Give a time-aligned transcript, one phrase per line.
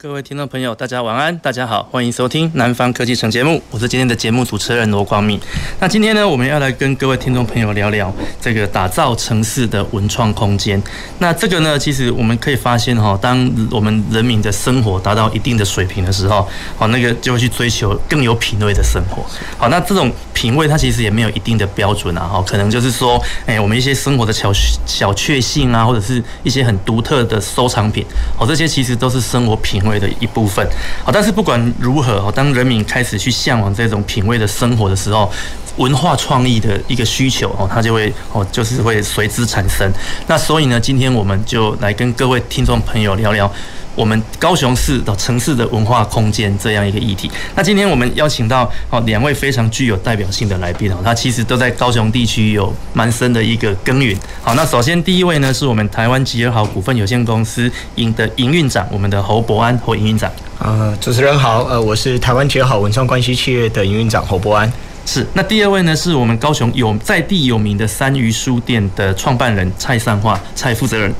[0.00, 5.40] 各位听众朋友，大家晚安，大家好，欢迎收听《南方科技城》节目，我是今天的节目主持人罗光敏。
[5.80, 10.80] 那今天呢，我们要来跟各位听众朋友聊聊这个打造城市的文创空间。
[11.18, 19.26] 那这个呢，其实我们可以发现哈，当我们人民的生活达到一定的水平的时候，好，那个就会去追求更有品味的生活。
[19.56, 24.52] 好，那这种品味它其实也没有一定的标准啊，哈，可能就是说，哎，我们一些生活的小
[24.86, 30.64] 小确幸啊，或者是一些很独特的收藏品，好，这些其实都是生活品味的一部分，
[31.02, 35.30] 好，但是不管如何，当人民开始去向往这种品味的生活的时候，
[35.76, 39.90] 文化创意的一个需求哦，它就会哦，就是会随之产生。
[40.26, 43.50] 那所以呢，今天我们就来跟各位听众朋友聊聊。
[43.98, 47.28] 我们高雄市的城市的文化空间这样一个议题。
[47.56, 54.16] 那今天我们邀请到哦两位非常具有代表性的来宾哦，他其实都在高雄地区有蛮深的一个耕耘。
[54.40, 60.30] 好，那首先第一位呢是我们台湾吉尔好股份有限公司营的营运长，我们的侯博安侯营运长。
[60.60, 64.72] 呃，主持人好，呃，我是台湾吉尔好文创关系企业的营运长侯博安。
[65.04, 65.26] 是。
[65.34, 71.12] 那第二位呢是我们高雄有在地有名的三余书店的创办人蔡善化蔡负责人。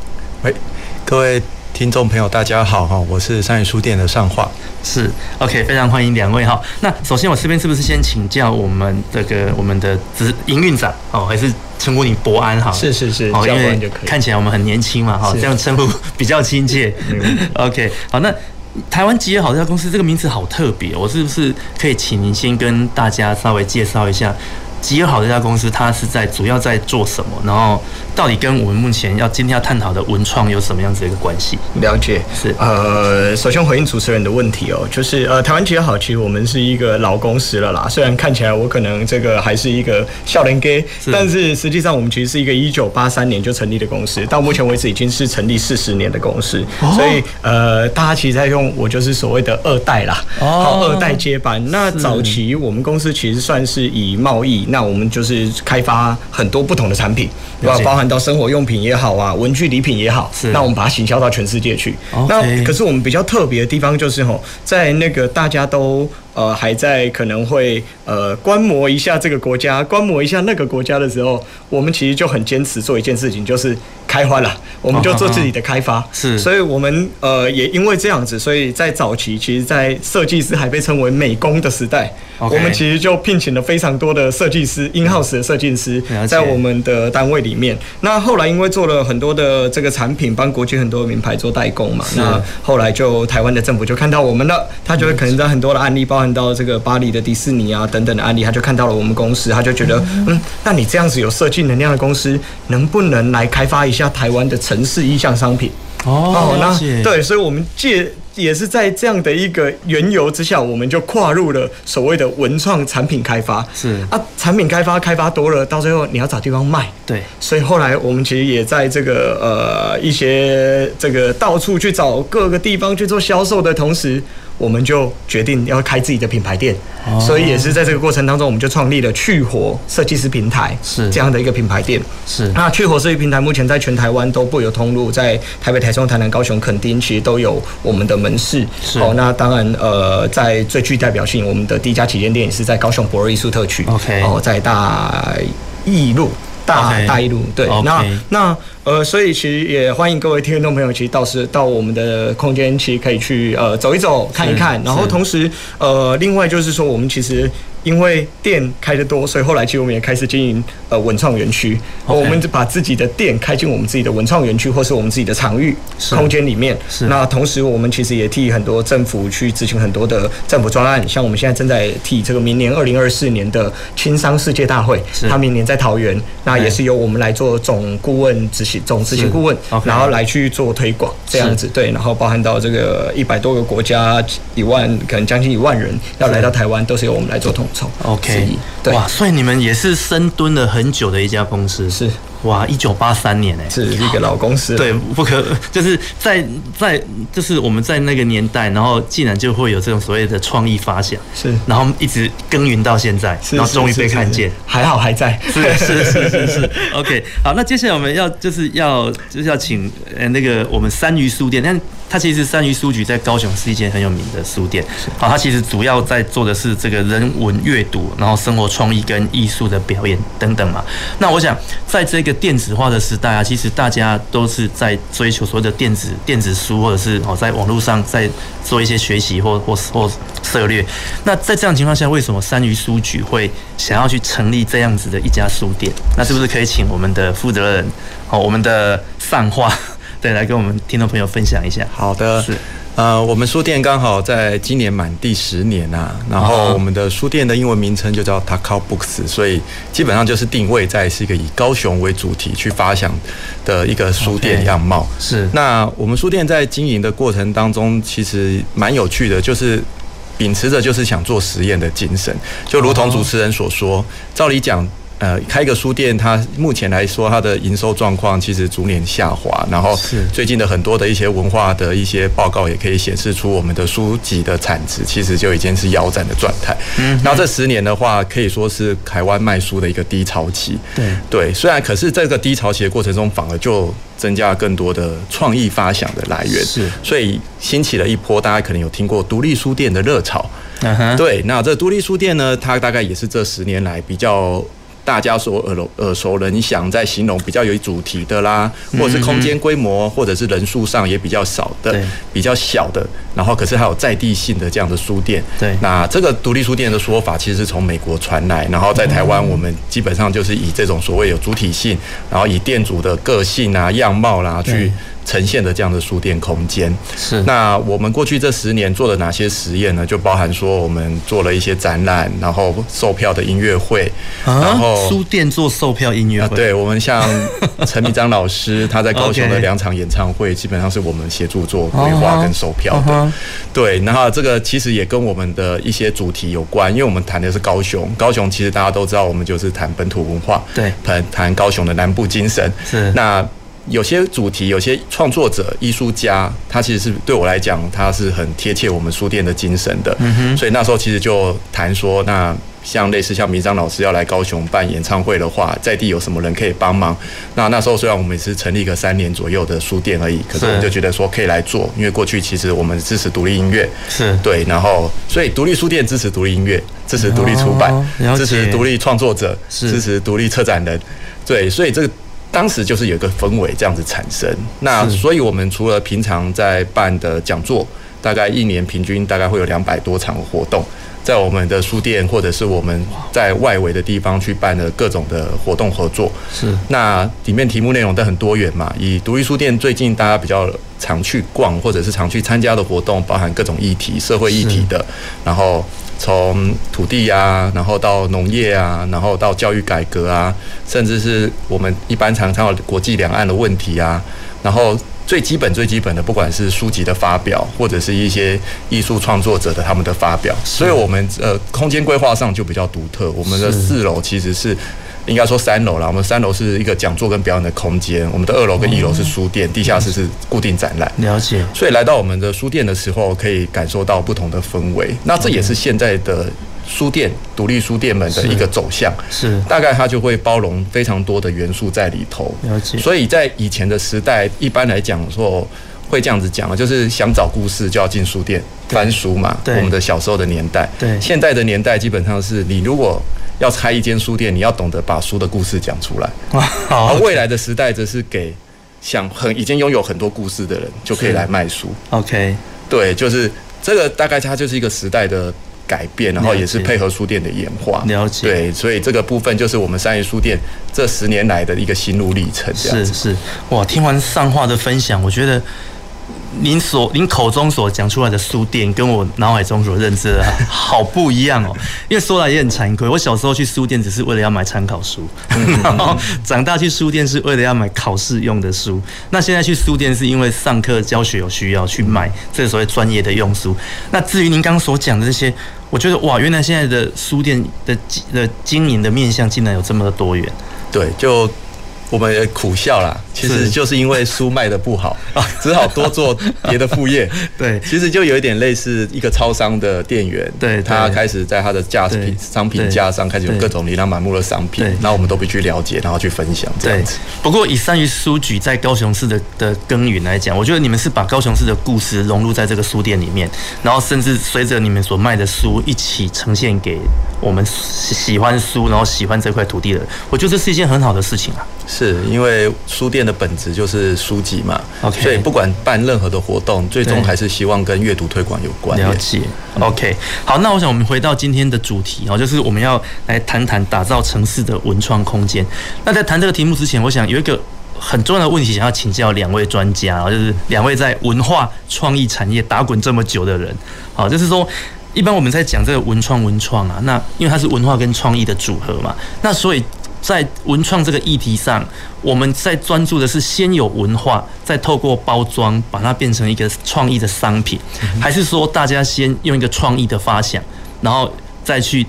[0.44, 0.54] 喂，
[1.04, 1.42] 各位。
[1.78, 4.48] 听众朋友，大家好哈，我是三余书店的尚樺，
[4.82, 6.60] 是 OK，非常欢迎两位哈。
[6.80, 11.48] 那首先我这边是不是先请教我们这个我们的执营运长哦，还是
[11.78, 12.72] 称呼你博安哈？
[12.72, 16.92] 是是是，哦，因为看起来我们很年轻嘛哈，这样称呼比较亲切。
[17.54, 18.34] OK，好，那
[18.90, 24.34] 台湾吉野好这家公司这个名字好特别，我是不是可以请您先跟大家稍微介绍一下？
[24.80, 27.30] 吉尔好这家公司，它是在主要在做什么？
[27.44, 27.82] 然后
[28.14, 31.58] 到底跟我们目前要今天要探讨的文创有什么样子的一个关系？
[31.80, 37.86] 了解是呃，首先回应主持人的问题哦，就是呃，台湾吉尔好，其实我们是一个老公司了啦。
[37.88, 40.68] 虽然看起来我可能这个还是一个少年家，
[41.12, 46.64] 但是实际上我们其实是一个一九八三年就成立的公司，到目前为止已经是成立四十年的公司。
[46.94, 51.62] 所以呃，大家其实在用我就是所谓的二代啦，哦，二代接班。
[51.70, 54.67] 那早期我们公司其实算是以贸易。
[54.68, 57.28] 那我们就是开发很多不同的产品，
[57.60, 57.78] 对吧？
[57.84, 60.30] 包含到生活用品也好啊，文具礼品也好。
[60.32, 60.48] 是。
[60.48, 61.94] 那我们把它行销到全世界去。
[62.28, 66.08] 那可是我们比较特别的地方就是吼，在那个大家都
[66.38, 73.76] 呃还在可能会呃观摩一下这个国家，观摩一下那个国家的时候，我们其实就很坚持做一件事情，就是
[74.06, 76.06] 开花了，我们就做自己的开发。
[76.12, 76.38] 是。
[76.38, 82.12] 所以我们呃也因为这样子，所以在早期，其实，在设计师还被称为美工的时代。
[82.40, 87.76] 我们其实就聘请了非常多的设计师，in-house 的设计师，在我们的单位里面。
[88.02, 105.70] 那后来因为做了很多的这个产品，帮国际很多名牌做代工嘛，那后来就台湾的政府就看到我们了，他就会可能在很多的案例，包含到这个巴黎的迪士尼啊等等的案例，他就看到了我们公司，他就觉得，嗯，那你这样子有设计能量的公司，能不能来开发一下台湾的城市意向商品？
[106.04, 108.10] 哦，那对，所以我们借。
[108.34, 113.66] 也是在这样的一个缘由之下，我们就跨入了所谓的文创产品开发。
[113.74, 116.88] 是啊，产品开发开发多了，到最后你要找地方卖。
[117.04, 124.22] 对，所以后来我们其实也在这个呃一些这个到处去找各个地方去做销售的同时。
[124.58, 126.74] 我们就决定要开自己的品牌店，
[127.20, 132.00] 所以也是在这个过程当中，我们就创立了去活设计师平台，是这样的一个品牌店。
[132.26, 138.66] 是那去活设计平台目前在全台湾都布有通路，在台北、台中、台南、高雄、垦丁，其实都有我们的门市。
[138.82, 143.84] 是哦，那当然呃，在最具代表性，我们的第一家旗舰店也是在高雄博瑞艺术特区。
[143.86, 145.36] OK，哦，在大
[145.84, 146.30] 义路。
[146.66, 148.54] 大大义路对.那那
[148.88, 157.50] 呃，所以其实也欢迎各位听众朋友，其实到时到我们的空间，其实可以去呃走一走，看一看，然后同时呃，另外就是说，我们其实。
[157.88, 161.80] 因为店开得多，所以后来其实我们也开始经营呃文创园区。
[162.06, 165.74] 我们就把自己的店开进我们自己的文创园区，或是我们自己的场域
[166.10, 166.76] 空间里面。
[166.86, 167.06] 是。
[167.06, 181.66] 那同时，我们其实也替很多政府去执行很多的政府专案，像我们现在正在替这个明年二零二四年的青商世界大会，他明年在桃园，那也是由我们来做总顾问执行总执行顾问然后来去做推广这样子。
[181.68, 184.22] 对，然后包含到这个一百多个国家，
[184.54, 187.66] 一万可能将近一万人要来到台湾，都是由我们来做统。
[188.02, 188.48] OK，
[188.82, 192.10] 对，哇，所以你们也是深蹲了很久的一家公司，是。
[192.44, 194.76] 哇，一九八三年哎，是一个老公司。
[194.76, 196.46] 对，不可 就是在
[196.78, 197.02] 在
[197.32, 205.36] 就是我们在那个年代，然后竟然就会有这种所谓的创意发想，是，然后一直耕耘到现在，然后终于被看见，还好还在。
[205.52, 206.70] 是是是是是。
[206.94, 211.76] OK，好，那接下来我们要就是要就是要请呃那个我们三余书店，但
[212.08, 214.84] 它其实三余书局在高雄是一间很有名的书店。
[215.18, 220.84] 好，它其实主要在做的是这个人文阅读，然后生活创意跟艺术的表演等等嘛。
[221.18, 228.28] 那我想在这个个电子化的时代啊，其实大家都是在追求所谓的电子电子书，或者是哦，在网络上在
[228.62, 230.10] 做一些学习或或或
[230.42, 230.84] 策略。
[231.24, 235.90] 那在这样情况下，为什么三余书局会想要去成立这样子的一家书店？
[236.18, 237.90] 那是不是可以请我们的负责人
[238.28, 239.72] 哦，我们的善化
[240.20, 241.86] 对来跟我们听众朋友分享一下？
[241.92, 242.52] 好的，是。
[242.96, 249.60] 呃，我们书店刚好在今年满第十年啊，然后我们的书店的英文名称就叫 Takao Books，所以
[249.92, 253.12] 基本上就是定位在是一个以高雄为主题去发想
[253.64, 255.06] 的一个书店样貌。
[255.20, 255.48] Okay, 是。
[255.52, 259.80] 那我们书店在经营的过程当中，其实蛮有趣的，就是
[260.36, 262.36] 秉持着就是想做实验的精神，
[262.66, 264.04] 就如同主持人所说，
[264.34, 264.84] 照理讲。
[265.18, 269.66] 呃，开一个书店，它目前来说，它的营收状况其实逐年下滑。
[269.68, 269.98] 然后，
[270.32, 276.76] 最近的很多的一些文化的一些报告也可以显示出，我们的书籍的产值其实就已经是腰斩的状态。
[276.98, 280.78] 嗯，那这十年的话，可以说是台湾卖书的一个低潮期。
[280.94, 286.64] 对对，虽然可是这个低潮期的过程中，反而就增加了更多的创意发想的来源。
[286.64, 290.48] 是，所以兴起了一波，大家可能有听过独立书店的热潮。
[290.82, 294.64] 嗯哼，对，那这独立书店呢，它大概也是这十年来比较。
[295.08, 301.98] 大家所耳熟耳熟能详，在形容比较有主题的啦，或者是空间规模，或者是人数上也比较少的，
[302.30, 305.42] 比较小的，然后可是还有在地性的这样的书店。
[305.58, 311.96] 对，那这个独立书店的说法，其实是从美国传来，然后在台湾，我们基本上就是以这种所谓有主体性，
[312.30, 314.92] 然后以店主的个性啊、样貌啦去。
[315.28, 317.42] 呈现的这样的书店空间是。
[317.42, 320.06] 那我们过去这十年做了哪些实验呢？
[320.06, 324.10] 就包含说我们做了一些展览，然后售票的音乐会，
[324.46, 326.56] 然后书店做售票音乐会。
[326.56, 327.22] 对，我们像
[327.86, 333.32] 陈明章老师，他在高雄的两场演唱会，基本上是我们协助做规划跟售票的。
[333.70, 342.72] 对，然后这个其实也跟我们的一些主题有关，因为我们谈的是高雄，高雄其实大家都知道，我们就是谈本土文化，对，谈谈高雄的南部精神。
[342.84, 343.46] 是那。
[343.90, 350.14] 有些主题，有些创作者、艺术家，他其实是对我来讲，他是很贴切我们书店的精神的。
[350.20, 350.56] 嗯哼。
[350.56, 357.16] 所以那时候其实就谈说，那像类似像明章老师要来高雄办演唱会的话，在地有什么人可以帮忙？
[357.54, 368.06] 那那时候虽然我们也是成立一个三年左右的书店而已，可是我们就觉得说可以来做，因为过去其实我们支持独立音乐，是对，然后所以独立书店支持独立音乐，支持独立出版，
[368.36, 371.00] 支持独立创作者，支持独立策展人，
[371.46, 372.10] 对，所以这个。
[372.50, 374.48] 当时就是有一个氛围这样子产生，
[374.80, 377.86] 那所以我们除了平常在办的讲座，
[378.22, 380.82] 大概一年平均大概会有两百多场活动，
[381.22, 386.32] 在我们的书店或者是我们在外围的地方去办的各种的活动合作。
[386.52, 388.92] 是，那里面题目内容都很多元嘛。
[388.98, 390.68] 以独立书店最近大家比较
[390.98, 395.04] 常去逛或者是常去参加的活动，包含各种议题、社会议题的，
[395.44, 395.84] 然后。
[396.18, 400.52] 从土地啊，然后到农业啊，然后到教育改革啊，
[400.86, 404.22] 甚至是我们一般常常有国际两岸的问题啊，
[404.62, 408.58] 然后最基本最基本的，不管是书籍的发表，或者是一些
[408.90, 414.76] 艺术创作者的他们的发表，所以我们呃空间规划上就比较独特，我们的四楼其实是。
[415.28, 421.12] 应该说三楼啦，我们三楼是一个讲座跟表演的空间，我们的二楼跟一楼是书店，地下室是固定展览。
[421.18, 421.62] 了解。
[421.74, 425.14] 所以来到我们的书店的时候，可以感受到不同的氛围。
[425.24, 426.50] 那这也是现在的
[426.86, 429.12] 书店、独立书店们的一个走向。
[429.30, 429.60] 是。
[429.68, 432.54] 大概它就会包容非常多的元素在里头。
[432.62, 432.96] 了解。
[432.96, 435.66] 所以在以前的时代，一般来讲说
[436.08, 439.56] 会这样子讲，就是想找故事就要进书店翻书嘛。
[439.62, 439.76] 对。
[439.76, 440.88] 我们的小时候的年代。
[440.98, 441.20] 对。
[441.20, 443.20] 现在的年代基本上是你如果。
[443.58, 446.30] 要开一间书店，你要懂得把书的故事讲出来。
[446.88, 448.54] 而未来的时代，则是给
[449.00, 451.92] 想很已经拥有很多故事的人，就可以来卖书。
[452.10, 452.56] OK，
[452.88, 453.50] 对，就是
[453.82, 455.52] 这个大概它就是一个时代的
[455.86, 458.04] 改变，然后也是配合书店的演化。
[458.06, 460.58] 了解，对，所以这个部分就是我们三余书店
[460.92, 462.74] 这十年来的一个心路历程。
[462.74, 463.36] 是是，
[463.70, 465.60] 哇，听完上话的分享，我觉得。
[466.60, 471.76] 您所您口中所讲出来的书店，跟我脑海中所认知的 好不一样哦。
[472.08, 475.26] 因为说来也很惭愧，我小时候去书店只是为了要买参考书，
[475.82, 479.00] 然后长大去书店是为了要买考试用的书。
[479.30, 483.76] 那现在去书店是因为上课教学有需要去买这个所谓专业的用书。
[484.10, 485.52] 那至于您刚刚所讲的这些，
[485.90, 487.96] 我觉得哇，原来现在的书店的
[488.32, 490.46] 的经营的面向竟然有这么的多元。
[490.90, 491.48] 对，就。
[492.10, 495.16] 我们苦笑啦，其实就是因为书卖得不好，
[495.60, 496.36] 只好多做
[496.68, 497.28] 别的副业。
[497.58, 507.16] 对，其实就有一点类似一个超商的店员，对，他开始在他的架品商品架上开始有各种琳琅满目的商品，然后我们都必须了解，然后去分享这样子。
[507.42, 513.48] 不过以善于书局在高雄市的的耕耘来讲，我觉得你们是把高雄市的故事融入在这个书店里面，
[513.82, 516.98] 然后甚至随着你们所卖的书一起呈现给
[517.40, 521.66] 我们喜欢书，然后喜欢这块土地的人，我觉得这是一件很好的事情啊。
[521.90, 528.98] 是因为书店的本质就是书籍嘛，OK，所以不管办任何的活动，最终还是希望跟阅读推广有关。
[529.00, 529.40] 了解
[529.80, 530.14] ，OK，
[530.44, 535.64] 好，那我想我们回到今天的主题哦，就是我们要来谈谈打造城市的文创空间。
[536.04, 537.58] 那在谈这个题目之前，我想有一个
[537.98, 543.74] 很重要的问题想要请教两位专家啊，就是两位在文化创意产业打滚这么久的人，
[544.12, 544.68] 好，就是说
[545.14, 549.82] 一般我们在讲这个文创文创啊，那因为它是文化跟创意的组合嘛，那所以。
[550.20, 551.84] 在文创这个议题上，
[552.20, 557.78] 我们在专注的是先有文化，再透过包装把它变成一个创意的商品，
[558.20, 560.62] 还是说大家先用一个创意的发想，
[561.00, 561.32] 然后
[561.64, 562.06] 再去，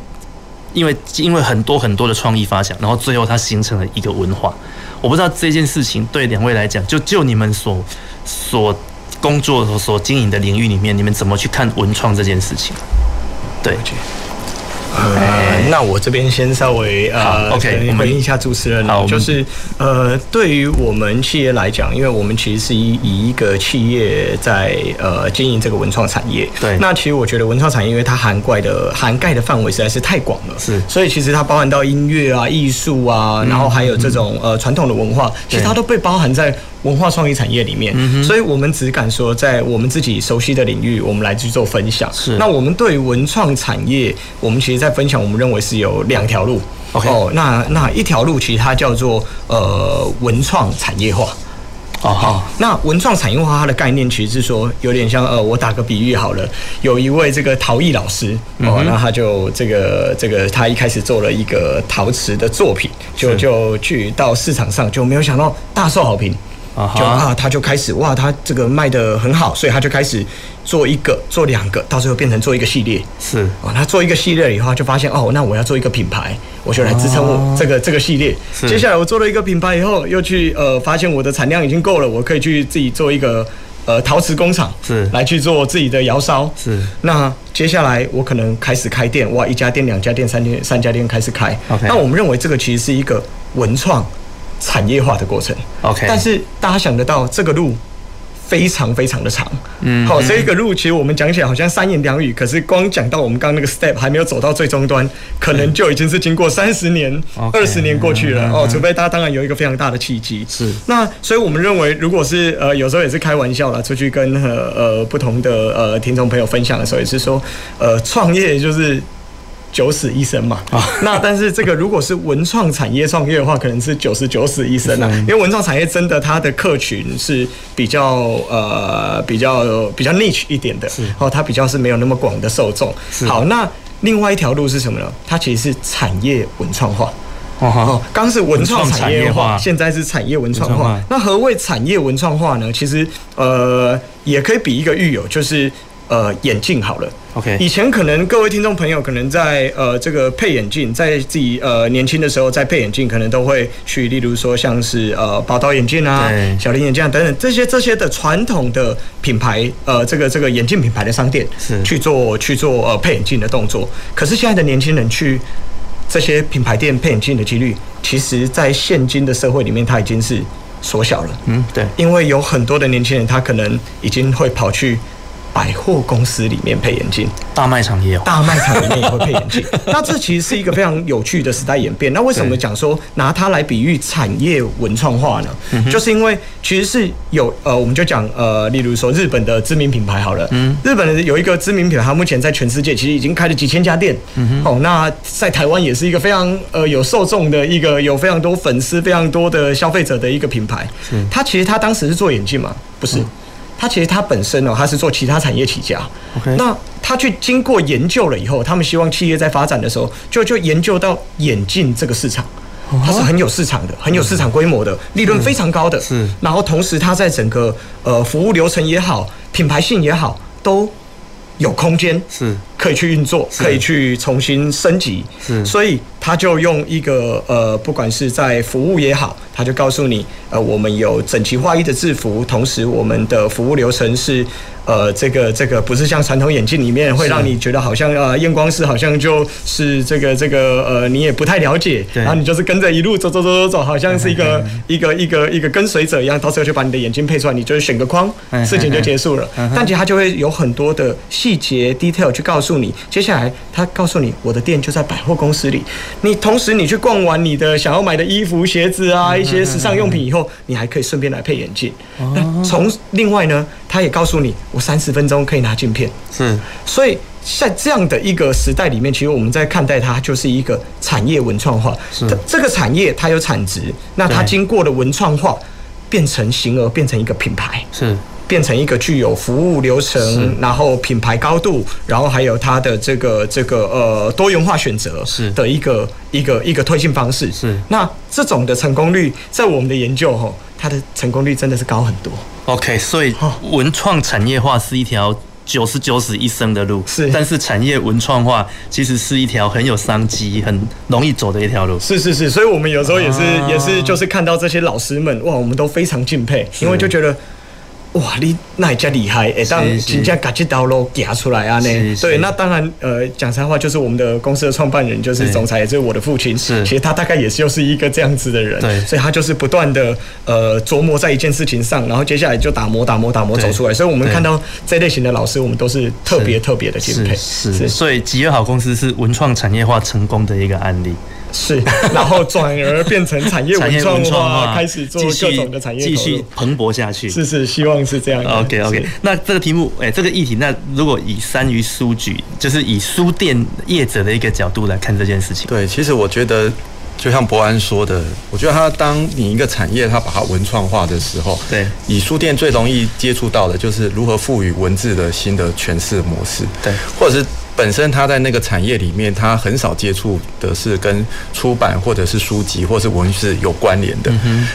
[0.74, 4.54] 因为因为很多很多的创意发想，然后最后它形成了一个文化。
[5.02, 7.82] 我不知道这件事情对两位来讲，就就你们所
[8.26, 8.78] 所
[9.22, 12.76] 工作所所经营的领域里面，你们怎么去看文创这件事情？
[13.64, 13.78] 对。
[15.00, 19.46] 呃，那我这边先稍微呃，OK，回应一下主持人，就是
[19.78, 36.54] 呃，对于我们企业来讲，因为我们其实是以以一个企业在呃经营这个文创产业，对，那其实我觉得文创产业因为它涵盖的涵盖的范围实在是太广了，是，所以其实它包含到音乐啊、艺术啊，然后还有这种呃传统的文化，其实它都被包含在。
[36.84, 42.10] 文化创意产业里面，嗯、所以我们只敢说在我们自己熟悉的领域，我们来去做分享。
[42.14, 46.62] 是，那我们对于文创产业，我们其实，在分享，我们认为是有两条路。
[46.94, 51.36] OK，哦，那那一条路其实它叫做呃文创产业化。
[52.02, 56.48] 哦好，那文创产业化它的概念其实是说，有点像呃，我打个比喻好了，
[56.82, 66.34] 有一位这个陶艺老师哦，那他就这个这个他一开始做了一个陶瓷的作品，就就去到市场上，就没有想到大受好评。
[66.96, 70.26] 就啊，他就开始哇，他这个卖的很好，所以他就开始
[70.64, 73.02] 做一个、做两个，到最后变成做一个系列。
[73.20, 78.36] 是啊，他做一个系列以后，就发现哦，那我要做一个品牌，我就来支撑我这个这个系列。
[78.68, 83.46] 接下来我做了一个品牌以后，又去呃发现我的产量已经够了，我可以去自己做一个
[83.86, 86.50] 呃陶瓷工厂，是来去做自己的窑烧。
[86.56, 91.58] 是那接下来我可能开始开店，哇，一家店、两家店、三店、三家店开始开。
[91.82, 93.22] 那我们认为这个其实是一个
[93.56, 94.06] 文创。
[94.60, 97.76] 产业化的过程，OK，但是大家想得到这个路
[98.48, 99.46] 非常非常的长，
[99.82, 105.08] 嗯，好，这个路其实我们讲起来好像三言两语，可是光讲到我们刚刚那个 step 还没有走到最终端，
[105.40, 107.22] 可能就已经是经过三十年、
[107.54, 108.50] 二十年过去了。
[108.52, 117.40] 哦，除非大家当然有一个非常大的契机，是，那所以我们认为，如果是呃有时候也是开玩笑啦，出去跟呃呃不同的呃听众朋友分享的时候，也是说，
[117.78, 119.02] 呃创业就是。
[119.72, 120.60] 九死一生嘛，
[121.04, 132.94] 那但是这个如果是文创产业创业的话，可能是九十九死一生啊，因为文创产业真的它的客群是比较呃比较比较 niche 一点的，然后，它比较是没有那么广的受众。
[133.28, 133.70] 好，那
[134.02, 135.12] 另外一条路是什么呢？
[135.28, 137.14] 它其实是产业文创化。
[137.60, 141.00] 哦，刚是文创产业化，现在是产业文创化。
[141.10, 142.72] 那何谓产业文创化呢？
[142.74, 145.72] 其实呃也可以比一个喻友，就是。
[146.10, 147.56] 呃，眼镜好了，OK。
[147.60, 163.88] 以前可能各位听众朋友可能在呃这个配眼镜，在自己呃年轻的时候在配眼镜，可能都会去，例如说像是呃宝岛眼镜啊、小林眼镜啊等等这些这些的传统的品牌，呃这个这个眼镜品牌的商店是去做去做呃配眼镜的动作。
[164.16, 165.40] 可是现在的年轻人去
[166.10, 170.42] 这些品牌店配眼镜的几率，其实在现今的社会里面，它已经是
[170.82, 171.40] 缩小了。
[171.46, 174.98] 嗯，对，因为有很多的年轻人，他可能已经会跑去。
[175.54, 179.64] 百货公司里面配眼镜，大卖场也有，大卖场里面也会配眼镜。
[179.88, 182.12] 那这其实是一个非常有趣的时代演变。
[182.14, 185.50] 那为什么讲说拿它来比喻产业文创化呢？
[185.92, 194.16] 就是因为其实是有呃，我们就讲呃，例如说日本的知名品牌好了，嗯，日本的有一个知名品牌，它目前在全世界其实已经开了几千家店。
[194.36, 200.88] 嗯哼，哦，那在台湾也是一个非常呃有受众的一个有非常多粉丝、非常多的消费者的一个品牌。
[201.12, 202.76] 嗯，它其实它当时是做眼镜嘛？
[203.00, 203.20] 不是。
[203.80, 205.98] 他其实他本身哦，他是做其他产业起家。
[206.38, 212.46] OK，那他去经过研究了以后，他们希望企业在发展的时候，就就研究到眼镜这个市场，
[213.06, 216.00] 它是很有市场的，很有市场规模的，利润非常高的。
[216.02, 220.92] 是，然后同时它在整个呃服务流程也好，品牌性也好，都
[221.58, 222.22] 有空间。
[222.30, 225.24] 是可以去运作，可以去重新升级。
[225.46, 234.46] 是，所以他就用一个呃，不管是在服务也好，他就告诉你，呃，我们有整齐划一的制服，同时我们的服务流程是。
[234.86, 248.34] 呃，这个这个不是像传统眼镜里面会让你觉得好像呃验光师好像就是这个这个呃你也不太了解，然后你就是跟着一路走走走走走，好像是一个一个一个一个跟随者一样，到时候就把你的眼睛配出来，你就是选个框，
[248.66, 249.48] 事情就结束了。
[249.76, 255.84] 但其实他就会有很多的细节 detail 去告诉你，接下来他告诉你我的店就在百货公司里，
[256.22, 261.92] 你同时你去逛完你的想要买的衣服、鞋子啊一些时尚用品以后，你还可以顺便来配眼镜。
[262.36, 264.54] 那从另外呢，他也告诉你。
[264.72, 271.96] 我三十分钟可以拿镜片，是，所以在这样的一个时代里面，其实我们在看待它就是一个产业文创化。
[272.12, 275.58] 是，这个产业它有产值，那它经过了文创化，
[276.10, 278.16] 变成形而变成一个品牌，是，
[278.50, 287.52] 变成一个具有服务流程，然后品牌高度，然后还有它的这个这个呃多元化选择是的一个一个一个推进方式。
[287.52, 292.34] 是，那这种的成功率，在我们的研究吼，它的成功率真的是高很多。
[292.66, 293.36] OK，所以
[293.72, 302.00] 文创产业化是一条九十九死一生的路，是，但是产业文创化其实是一条很有商机、很容易走的一条路。
[302.00, 307.36] 是是是，所以我们有时候也是、啊、也是就是看到这些老师们，哇，我们都非常敬佩，因为就觉得。
[308.14, 309.54] 哇，你那也真厉害！
[309.56, 312.16] 哎，当人家把这条路夹出来啊呢？
[312.20, 316.58] 对，那当然，呃，讲实在话，就是我们的公司的创办人，就是总裁，也就是我的父亲。
[316.58, 318.82] 是，其实他大概也是又是一个这样子的人。
[318.82, 323.94] 对，所以他就是不断的呃琢磨在一件事情上，然后接下来就打磨、打磨、打磨走出来。
[323.94, 327.36] 所以我们看到这类型的老师，我们都是特别特别的敬佩。
[327.36, 331.14] 是，是，所以吉乐好公司是文创产业化成功的一个案例。
[331.52, 331.82] 是，
[332.14, 337.30] 然后转而变成产业文创 化，开始做各种的产业，继续蓬勃下去。
[337.30, 338.44] 是是，希望是这样。
[338.44, 345.68] OK OK，那这个题目，哎，这个议题，那如果以三余书局，就是以书店业者的一个角度来看这件事情。
[345.68, 346.72] 对，其实我觉得，
[347.18, 357.46] 就像博安说的，我觉得他当你一个产业，他把它文创化的时候，对，以书店最容易接触到的就是如何赋予文字的新的诠释模式，对，或者是。
[357.80, 364.30] 本身他在那个产业里面，他很少接触的是跟出版或者是书籍或者是文字有关联的。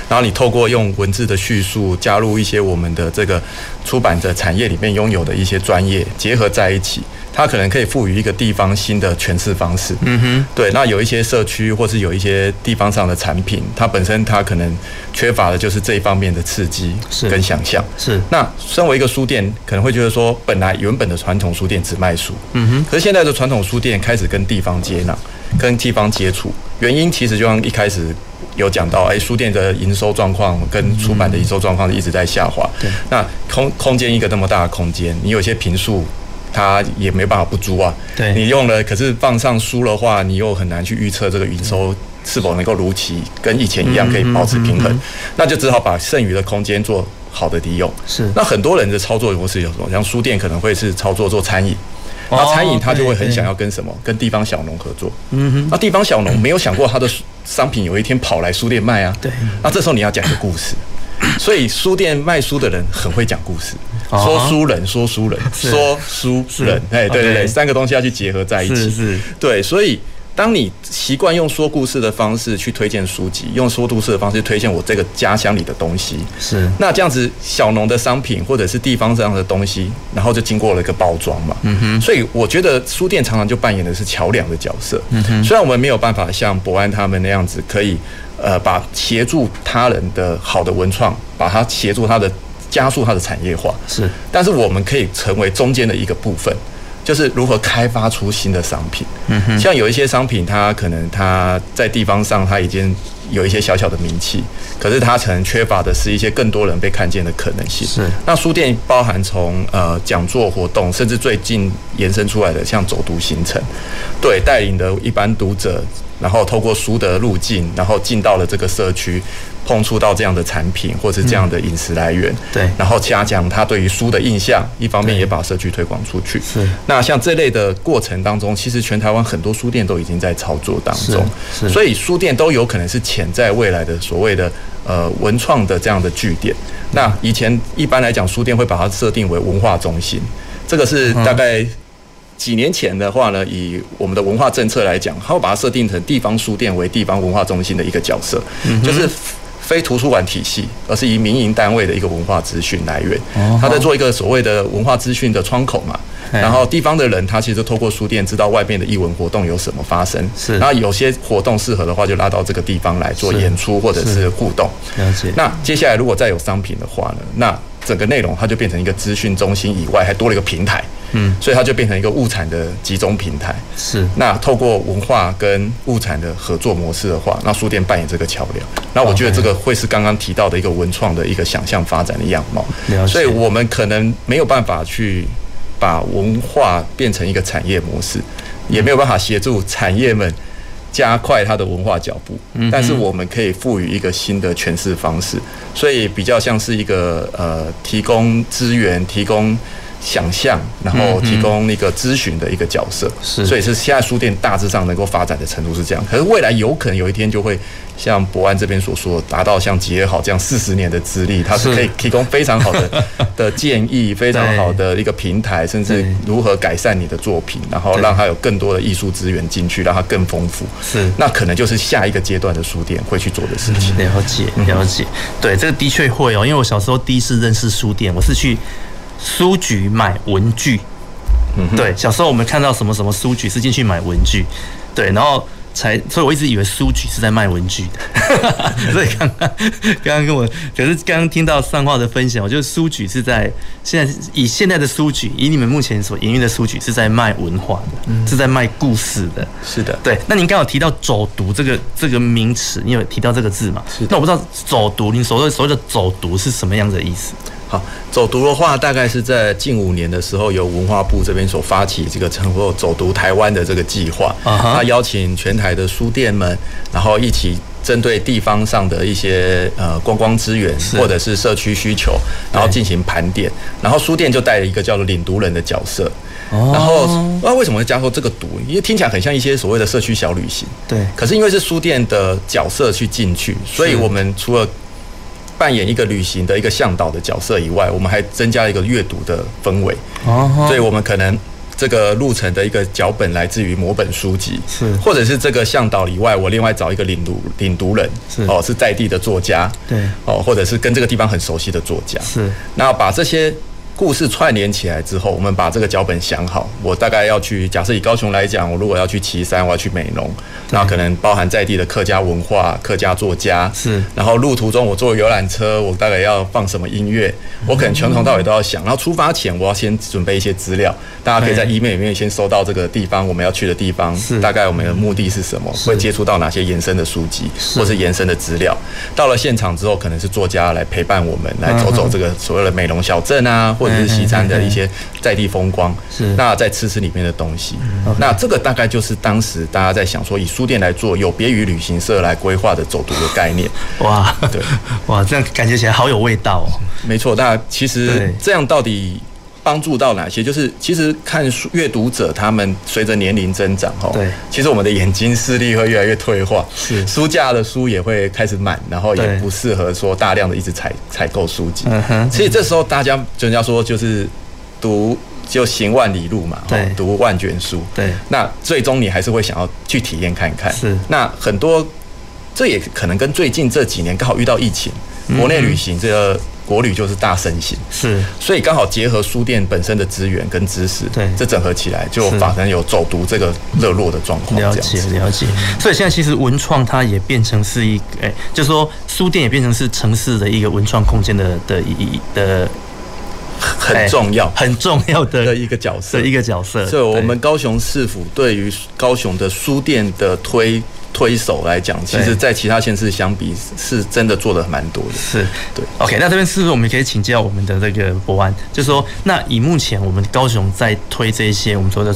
[0.09, 3.43] 然后你透过用文字的叙述，加入一些我们的这个
[3.85, 7.03] 出版的产业里面拥有的一些专业，结合在一起。
[7.35, 9.95] 它可能可以赋予一个地方新的诠释方式。
[10.03, 10.71] 嗯哼，对。
[10.73, 14.77] 那有一些社区，或是有一些地方上的产品，它本身它可能
[15.13, 16.95] 缺乏的就是这一方面的刺激
[17.29, 17.85] 跟想象。
[17.99, 18.21] 是。
[18.31, 22.33] 那身为一个书店，可能会觉得说，本来原本的传统书店只卖书。
[22.53, 22.85] 嗯哼。
[22.89, 25.19] 可是现在的传统书店开始跟地方接纳，
[25.59, 26.53] 跟地方接触。
[26.79, 28.15] 原因其实就像一开始
[28.55, 32.65] 有讲到，哎，书店的营收状况跟出版的营收状况一直在下滑。
[32.79, 32.89] 对。
[33.11, 36.05] 那空空间一个那么大的空间，你有些平数。
[36.55, 37.93] 它也没办法不租啊。
[38.17, 45.01] 对，你用了，可是放上书的话，你又很难去预测这个营收是否能够如期跟以前一样可以保持平衡，
[45.37, 47.93] 那就只好把剩余的空间做好的利用。
[48.07, 49.89] 是，那很多人的操作模式有什么？
[49.91, 51.77] 像书店可能会是操作做餐饮，
[52.31, 53.95] 那餐饮他就会很想要跟什么？
[54.03, 55.11] 跟地方小农合作。
[55.33, 57.11] 嗯哼，那地方小农没有想过他的
[57.45, 59.15] 商品有一天跑来书店卖啊。
[59.21, 59.31] 对，
[59.63, 60.75] 那这时候你要讲个故事。
[61.39, 63.75] 所以书店卖书的人很会讲故事，
[64.11, 69.63] 说书人说书人说书人， 哎，对对对，三个东西要去结合在一起，是是，对。
[69.63, 69.99] 所以
[70.37, 82.01] 当你习惯用说故事的方式去推荐书籍，用说故事的方式推荐我这个家乡里的东西，是那这样子小农的商品或者是地方这样的东西，然后就经过了一个包装嘛，嗯哼。
[82.01, 85.45] 所以我觉得书店常常就扮演的是桥梁的角色，嗯哼。
[85.45, 87.97] 虽然我们没有办法像博安他们那样子可以。
[88.43, 92.31] 呃，把协助他人的好的文创，把它协助他的
[92.75, 96.53] 加速它的产业化是，但是我们可以成为中间的一个部分，
[97.05, 99.07] 就是如何开发出新的商品。
[99.29, 102.93] 嗯哼，像有一些商品，它可能它在地方上它已经
[103.31, 104.43] 有一些小小的名气，
[104.81, 107.87] 可是它可能缺乏的是一些更多人被看见的可能性。
[107.87, 113.63] 是，那书店包含从呃讲座活动，甚至最近延伸出来的像走读行程，
[114.21, 115.81] 对，带领的一般读者。
[116.21, 119.21] 然后透过书的路径，然后进到了这个社区，
[119.67, 126.41] 碰触到这样的产品或是这样的饮食来源，对，然后加强他对于书的印象，一方面也把社区推广出去。
[126.41, 134.51] 是，那像这类的过程当中，其实全台湾很多书店都已经在操作当中，是，所以书店都有可能是潜在未来的所谓的
[134.87, 136.55] 呃文创的这样的据点。
[136.93, 140.21] 那以前一般来讲，书店会把它设定为文化中心，
[140.69, 141.67] 这个是大概。
[142.37, 149.09] 几年前的话呢，以我们的文化政策来讲，他会把它设定成地方书店为地方文化中心的一个角色，嗯、就是
[149.65, 153.19] 非图书馆体系，而是以民营单位的一个文化资讯来源。
[153.61, 155.99] 他在做一个所谓的文化资讯的窗口嘛。
[156.33, 164.69] 然后地方的人他其实透过书店知道外面的艺文活动有什么发生，是，然后有些活动适合的话就拉到这个地方来做演出或者是互动。
[164.97, 165.33] 了解。
[165.37, 170.83] 那接下来如果再有商品的话呢，那整个内容它就变成一个资讯中心以外，还多了一个平台。
[171.17, 173.55] 嗯，所以它就变成一个物产的集中平台。
[173.77, 178.67] 是，那透过文化跟物产的合作模式的话，那书店扮演这个桥梁。
[178.93, 182.67] 那我觉得这个会是刚刚提到的一个文创的一个想象发展的样貌。
[183.07, 185.25] 所以我们可能没有办法去
[185.79, 188.19] 把文化变成一个产业模式，
[188.69, 190.35] 也没有办法协助产业们
[190.95, 192.39] 加快它的文化脚步。
[192.55, 192.71] 嗯。
[192.71, 195.37] 但是我们可以赋予一个新的诠释方式，
[195.75, 199.59] 所以比较像是一个呃，提供资源，提供。
[200.05, 206.05] 想象，然后提供那个咨询的一个角色，是，所以是现在书店大致上能够发展的程度是这样。
[206.11, 207.59] 可是未来有可能有一天就会
[207.97, 220.67] 像博安这边所说，达到像吉野好这样四十年的资历，它是可以提供非常好的 的建议，非常好的一个平台，甚至如何改善你的作品，然后让它有更多的艺术资源进去，让它更丰富。
[220.83, 223.97] 是，那可能就是下一个阶段的书店会去做的事情。
[223.97, 225.07] 了解，了解。
[225.41, 228.59] 对，这个的确会哦，因为我小时候第一次认识书店，我是去。
[229.25, 230.79] 书局买文具，
[231.57, 234.45] 嗯，对，小时候我们看到什么什么书局是进去买文具，
[234.95, 239.51] 对，然后才，所以我一直以为书局是在卖文具的， 所以刚刚
[240.05, 243.51] 刚刚跟我，可是刚刚听到上话的分享，我觉得书局是在
[243.83, 250.17] 现在以现在的书局，以你们目前所营运的书局是在卖文化的，嗯，是在卖故事的，是的，对。
[250.29, 253.83] 那您刚好提到走读这个这个名词，你有提到这个字吗？
[253.89, 254.07] 是。
[254.11, 257.33] 那我不知道走读，您所谓所谓的走读是什么样的意思？
[257.67, 264.35] 好，走读的话，大概是在近五年的时候，由文化部这边所发起这个称作“走读台湾”的这个计划。
[264.45, 266.57] 他邀请全台的书店们，
[266.93, 272.13] 然后一起针对地方上的一些呃观光资源或者是社区需求，
[272.53, 273.51] 然后进行盘点。
[273.83, 276.11] 然后书店就带了一个叫做领读人的角色。
[276.51, 277.09] 然后
[277.43, 278.47] 那为什么会加入这个读？
[278.69, 280.69] 因为听起来很像一些所谓的社区小旅行。
[280.87, 281.05] 对。
[281.17, 284.69] 可是因为是书店的角色去进去，所以我们除了
[285.65, 289.97] 扮演一个旅行的一个向导的角色以外，我们还增加了一个阅读的氛围。
[290.27, 291.39] 哦，所以我们可能
[291.75, 298.43] 这个路程的一个脚本来自于某本书籍，是，或者是这个向导以外，我另外找一个领读领读人，是。
[298.43, 303.51] 哦，是在地的作家，对，哦，或者是跟这个地方很熟悉的作家，是，那把这些。
[303.97, 306.69] 故事串联起来之后，我们把这个脚本想好。
[306.83, 310.29] 我大概要去，假设以高雄来讲，我如果要去岐山，我要去美浓，
[310.71, 313.71] 那可能包含在地的客家文化、客家作家。
[313.73, 314.03] 是。
[314.17, 317.33] 然后路途中我坐游览车，我大概要放什么音乐？
[317.67, 318.83] 我可能从头到尾都要想。
[318.83, 320.93] 然后出发前，我要先准备一些资料。
[321.23, 325.73] 大家可以在 email 里面先收到这个地方我们要去的地方，是大概我们的目的是什么？
[325.87, 327.45] 会接触到哪些延伸的书籍，
[327.77, 328.77] 或是延伸的资料？
[329.15, 333.73] 到了现场之后，可能是作家来陪伴我们，来走走这个所谓的美浓小镇啊。
[333.85, 334.89] 或者是西餐的一些
[335.21, 336.35] 在地风光，是。
[336.37, 337.77] 那在吃吃里面的东西，
[338.19, 343.69] 那这个大概就是当时大家在想说，以书店来做，有别于旅行社来规划的走读的概念。
[344.01, 344.61] 哇，对，
[345.07, 346.69] 哇，这样感觉起来好有味道哦。
[347.03, 349.21] 没错，那其实这样到底
[349.65, 350.45] 帮助到哪些？
[350.45, 361.87] 就是其实看书阅读者他们随着年龄增长，哈，对，其实我们的眼睛视力会越来越退化，是书架的书也会开始满，然后也不适合说大量的一直采采购书籍。
[361.91, 364.29] 嗯哼，所以这时候大家人家说就是。
[364.81, 365.17] 读
[365.49, 370.71] 就行万里路嘛，对，读万卷书，对，那最终你还是会想要去体验看看。
[370.71, 371.87] 是，那很多，
[372.55, 374.93] 这也可能跟最近这几年刚好遇到疫情，
[375.39, 384.61] 国内旅行这个国旅就是大盛行，是，所以刚好结合书店本身的资源跟知识，对，这整合起来就反正有走读这个热络的状况。
[384.61, 385.47] 了解，了解。
[385.79, 392.69] 所以现在其实文创它也变成是一个，哎，就是说书店也变成是城市的一个文创空间的的一的。
[393.79, 396.85] 很重要，很重要的一个角色，一个角色。
[396.87, 400.83] 所以，我们高雄市府对于高雄的书店的推
[401.15, 405.13] 推手来讲，其实，在其他县市相比，是真的做的蛮多的。
[405.17, 405.85] 是对。
[405.99, 412.15] OK，那这边是不是我们可以请教我们的这个博安，就是说，那以目前我们高雄在推这些我们说的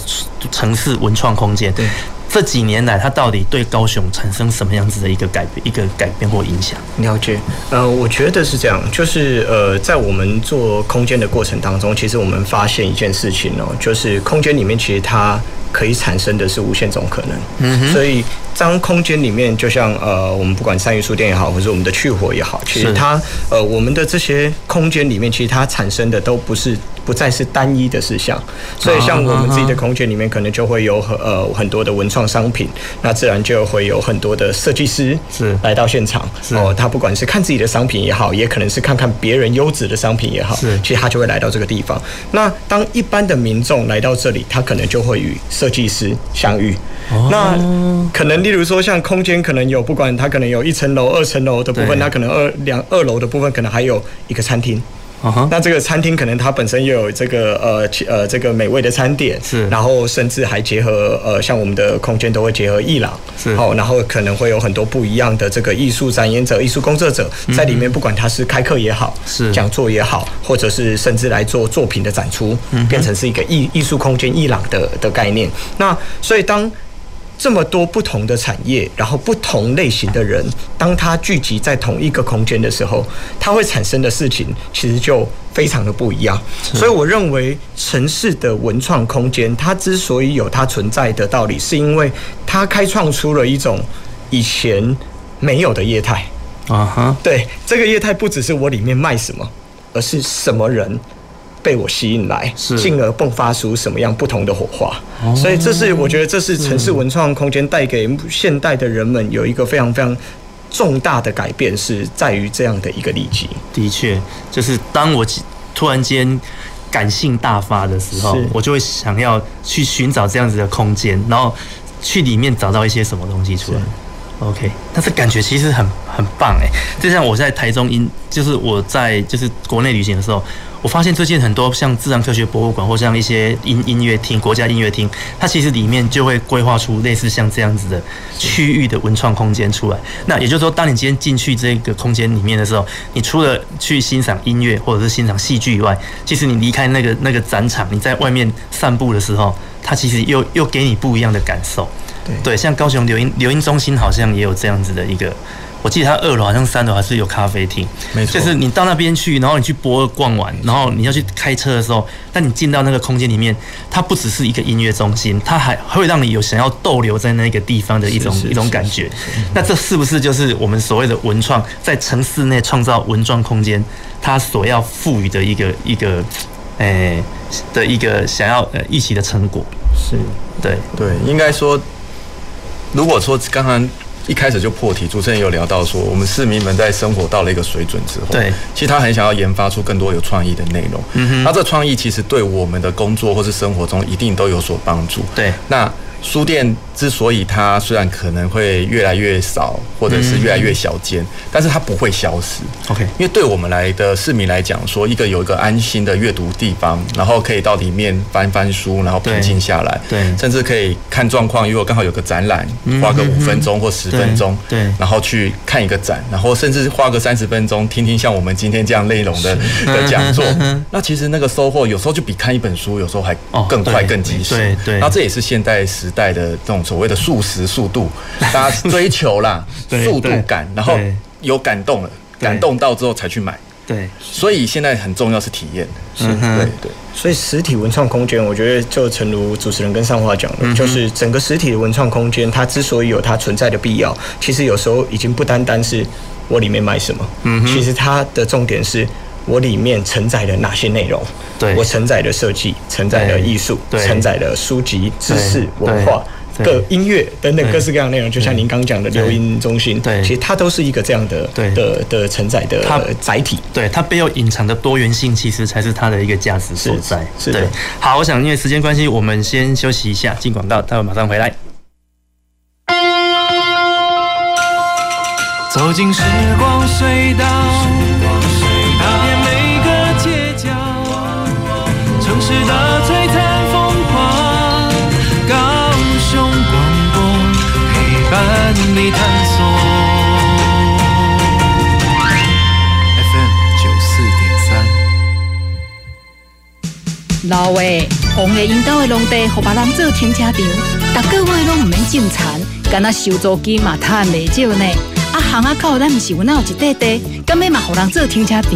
[0.50, 1.87] 城市文创空间，对。
[2.30, 6.78] 这几年来，它到底对高雄产生什么样子的一个改变、一个改变或影响？
[6.98, 7.38] 了解，
[7.70, 15.40] 呃，我觉得是这样，就是呃，在我们做空间的过程当中，其实我们发现一件事情哦，就是空间里面其实它
[15.72, 17.30] 可以产生的是无限种可能。
[17.58, 18.22] 嗯，所以
[18.56, 26.76] 当空间里面，就像呃，我们不管三余书店也好，或者我们的去火也好，其实它呃，我们的这些空间里面，其实它产生的都不是。
[27.08, 28.38] 不再是单一的事项，
[28.78, 32.68] 所以像我们自己的空间里面，可能就会有很呃很多的文创商品，
[33.00, 36.74] 那自然就会有很多的设计师是来到现场哦。
[36.76, 41.98] 他不管是看自己的商品也好，也可能是看看别人优质的商品也好，是其实他就会来到这个地方。
[42.32, 46.76] 那当一般的民众来到这里，他可能就会与设计师相遇。
[47.30, 47.56] 那
[48.12, 54.82] 可能例如说，像空间可能有不管他可能有一层楼、二层楼的部分，它可能二两二楼的部分可能还有一个餐厅。
[55.20, 55.48] Uh huh.
[55.50, 72.57] 那这个餐厅可能它本身又有这个呃呃这个美味的餐点，是，然后甚至还结合呃像我们的空间都会结合艺廊，是，好，然后可能会有很多不一样的这个艺术展演者、艺术工作者在里面，不管他是开课也好，是讲座也好，或者是甚至来做作品的展出，
[72.88, 75.50] 变成是一个艺艺术空间艺廊的的概念。
[75.78, 76.70] 那所以当。
[77.38, 80.44] 这么多不同的产业，然后不同类型的人，
[80.77, 83.07] 当他聚集在同一个空间的时候，
[83.38, 86.37] 它会产生的事情其实就非常的不一样。
[86.61, 92.11] 所以我认为城市的文创空间，它之所以有它存在的道理，是因为
[92.44, 93.79] 它开创出了一种
[94.31, 94.96] 以前
[95.38, 96.27] 没有的业态。
[96.66, 99.48] 啊哈，对，这个业态不只是我里面卖什么，
[99.92, 100.98] 而是什么人。
[101.62, 104.96] 被我吸引来，进而迸发出什么样不同的火花？
[105.34, 110.16] 所以这是我觉得这是城市文创空间带给现代的人们有一个非常非常
[110.70, 113.48] 重大的改变，是在于这样的一个利基。
[113.74, 114.20] 的确，
[114.52, 115.26] 就是当我
[115.74, 116.40] 突然间
[116.90, 121.52] 感性大发的时候，我就会想要去寻找这样子的空间，然后
[122.00, 123.80] 去里面找到一些什么东西出来。
[124.40, 125.84] OK，但是感觉其实很
[126.16, 126.68] 很棒哎，
[127.02, 130.40] 就像我在台中因，就是我在就是国内旅行的时候。
[130.80, 138.00] 我发现最近很多像自然科学博物馆或像一些音音乐厅、国家音乐厅，它其实里面就会规划出类似像这样子的
[138.38, 139.98] 区域的文创空间出来。
[140.26, 151.88] 那也就是说，当你今天进去这个空间里面的时候，你除了去欣赏音乐或者是欣赏戏剧以外，其实你离开那个那个展场，你在外面散步的时候，它其实又又给你不一样的感受。
[152.24, 155.34] 对，对，像高雄流音流音中心好像也有这样子的一个。
[155.80, 163.54] 我记得它二楼好像三楼还是有咖啡厅，没错，就是你到那边去，然后你去驳二逛完，然后你要去开车的时候，但你进到那个空间里面，
[163.88, 169.08] 它不只是一个音乐中心，它还会让你有想要逗留在那个地方的一种一种感觉。
[169.54, 173.82] 那这是不是就是我们所谓的文创在城市内创造文创空间，
[174.20, 176.22] 它所要赋予的一个一个
[176.78, 177.24] 诶、欸、
[177.72, 179.64] 的一个想要呃一起的成果？
[179.96, 180.16] 是
[180.60, 181.80] 对对，应该说，
[182.92, 183.88] 如果说刚刚。
[184.28, 191.02] 一开始就破题，主持人有聊到说，我们市民们在生活到了一个水准之后，对，其实他很想要研发出更多有创意的内容。
[191.14, 195.22] 嗯哼，那这创意其实对我们的工作或是生活中一定都有所帮助。
[195.34, 195.90] 对，那
[196.22, 196.76] 书店。
[196.98, 202.64] 之所以它虽然可能会越来越少，或者是越来越小间，但是它不会消失。
[202.88, 211.70] OK，因为对我们来的市民来讲，说一个有一个安心的阅读地方，然后可以到里面翻翻书，然后平静下来，对，甚至可以看状况。
[211.70, 212.66] 如果刚好有个展览，
[213.00, 219.54] 花个五分钟或十分钟，对，然后去看一个展，然后甚至花个三十分钟听听像我们今天这样内容的
[219.87, 220.44] 的讲座，
[220.90, 223.33] 那其实那个收获有时候就比看一本书有时候还
[223.68, 224.57] 更快更及时。
[224.57, 226.78] 对对，那这也是现代时代的这种。
[226.88, 228.08] 所谓的速食速度，
[228.52, 229.62] 大家追求啦，
[230.04, 230.98] 速度感，然后
[231.42, 233.58] 有感动了，感动到之后才去买。
[233.86, 235.86] 对，所以现在很重要是体验。
[236.14, 236.90] 是，对对。
[237.14, 246.06] 所以实体文创空间，我觉得就诚如主持人跟上话讲的，就是整个实体的文创空间，它之所以有它存在的必要，其实有时候已经不单单是
[246.48, 249.06] 我里面卖什么，嗯，其实它的重点是
[249.48, 251.22] 我里面承载了哪些内容，
[251.58, 256.22] 对，我承载的设计，承载的艺术，承载的书籍、知识、文化。
[256.61, 262.84] 各音乐等等各式各样的内容，就像您刚讲的流音中心，对，其实它都是一个这样的的的承载的
[263.20, 263.61] 载体。
[263.72, 267.24] 对，它背后隐藏的多元性，其实才是它的一个价值所在。
[267.38, 267.64] 是的。
[268.00, 271.54] 好，我想因为时间关系，我们先休息一下，进广告，待会马上回来。
[275.72, 276.22] 走进时
[276.58, 277.46] 光隧道，
[282.48, 282.72] 城市的
[283.04, 283.38] 璀璨。
[288.94, 289.56] 你探索
[293.30, 294.68] FM 九四点三。
[297.48, 300.52] 老魏，红的引导的农地，和别人做停车场，
[301.22, 305.17] 逐个月拢唔免种田，干那收租金嘛，赚未少呢。
[305.38, 308.72] 啊，巷仔口咱毋是有那有一块地，干咩嘛，互人做停车场？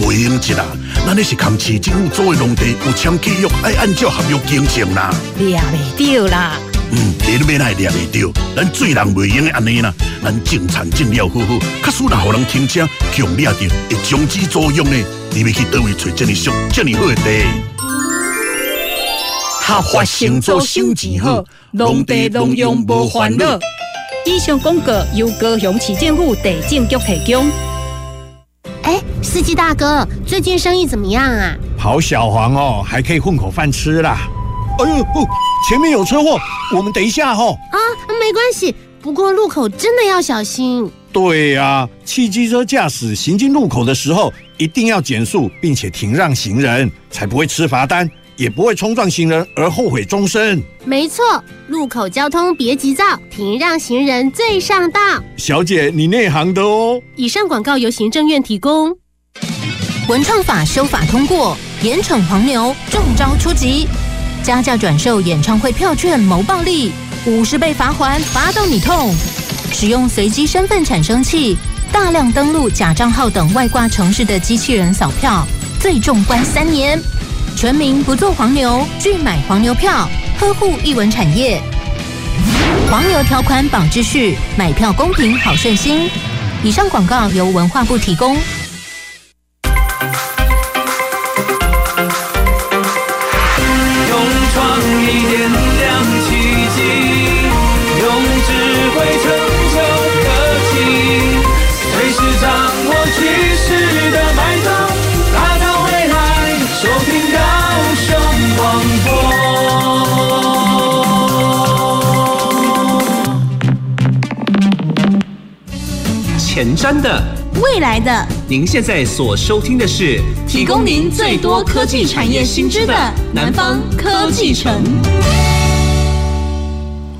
[0.00, 0.64] 不用急啦。
[1.06, 5.14] 咱那是扛市政府做的农地有签契约，爱按照合约经营啦。
[5.36, 6.56] 抓袂到啦！
[6.92, 9.92] 嗯，你都免来抓袂到，咱做人袂用的安尼啦。
[10.24, 14.96] 咱种田种了好好，假使若互人停车强掠着，会终止作用呢。
[15.32, 17.44] 你要去倒位找这么俗、这么好的地？
[19.60, 23.58] 合法生做收钱好，农地农用无烦恼。
[24.26, 27.50] 以上广告由高雄市政府地政局提供。
[28.82, 31.56] 哎，司机大哥，最近生意怎么样啊？
[31.76, 34.28] 跑小黄哦，还可以混口饭吃啦。
[34.78, 35.04] 哎呦，
[35.68, 36.38] 前面有车祸，
[36.76, 37.58] 我们等一下哈、哦。
[37.72, 37.78] 啊，
[38.20, 40.90] 没关系，不过路口真的要小心。
[41.12, 48.08] 对呀、啊，汽机车驾驶行经路口的时候，一定要减速，并且停让行人，才不会吃罚单。
[48.38, 50.62] 也不会冲撞行人而后悔终身。
[50.84, 55.00] 没错，路口交通别急躁，停让行人最上道。
[55.36, 57.02] 小姐，你内行的哦。
[57.16, 58.96] 以上广告由行政院提供。
[60.08, 63.88] 文创法修法通过，严惩黄牛，重招出击。
[64.44, 66.92] 加价转售演唱会票券谋暴利，
[67.26, 69.12] 五十倍罚锾，罚到你痛。
[69.72, 71.56] 使用随机身份产生器，
[71.92, 75.44] 大量登录假账号等外挂城市的机器人扫票，
[75.80, 76.98] 最重关三年。
[77.58, 81.60] 全民不做黄牛，拒买黄牛票，呵护艺文产业。
[82.88, 86.08] 黄牛条款保秩序，买票公平好顺心。
[86.62, 88.36] 以上广告由文化部提供。
[88.36, 88.40] 用
[94.54, 96.30] 创意点亮奇
[96.76, 96.78] 迹，
[97.98, 98.06] 用
[98.46, 98.50] 智
[98.94, 99.26] 慧成
[99.74, 99.76] 就
[100.22, 100.26] 科
[100.70, 100.78] 技，
[101.90, 102.46] 随时掌
[102.86, 103.18] 握趋
[103.56, 103.66] 势
[104.12, 104.70] 的脉动，
[105.34, 106.14] 打造未来
[106.80, 107.17] 手臂。
[116.58, 117.22] 前瞻的，
[117.62, 122.92] 未来的，您现在所收听的是提供您最多科技产业新知的
[123.32, 124.82] 南方科技城。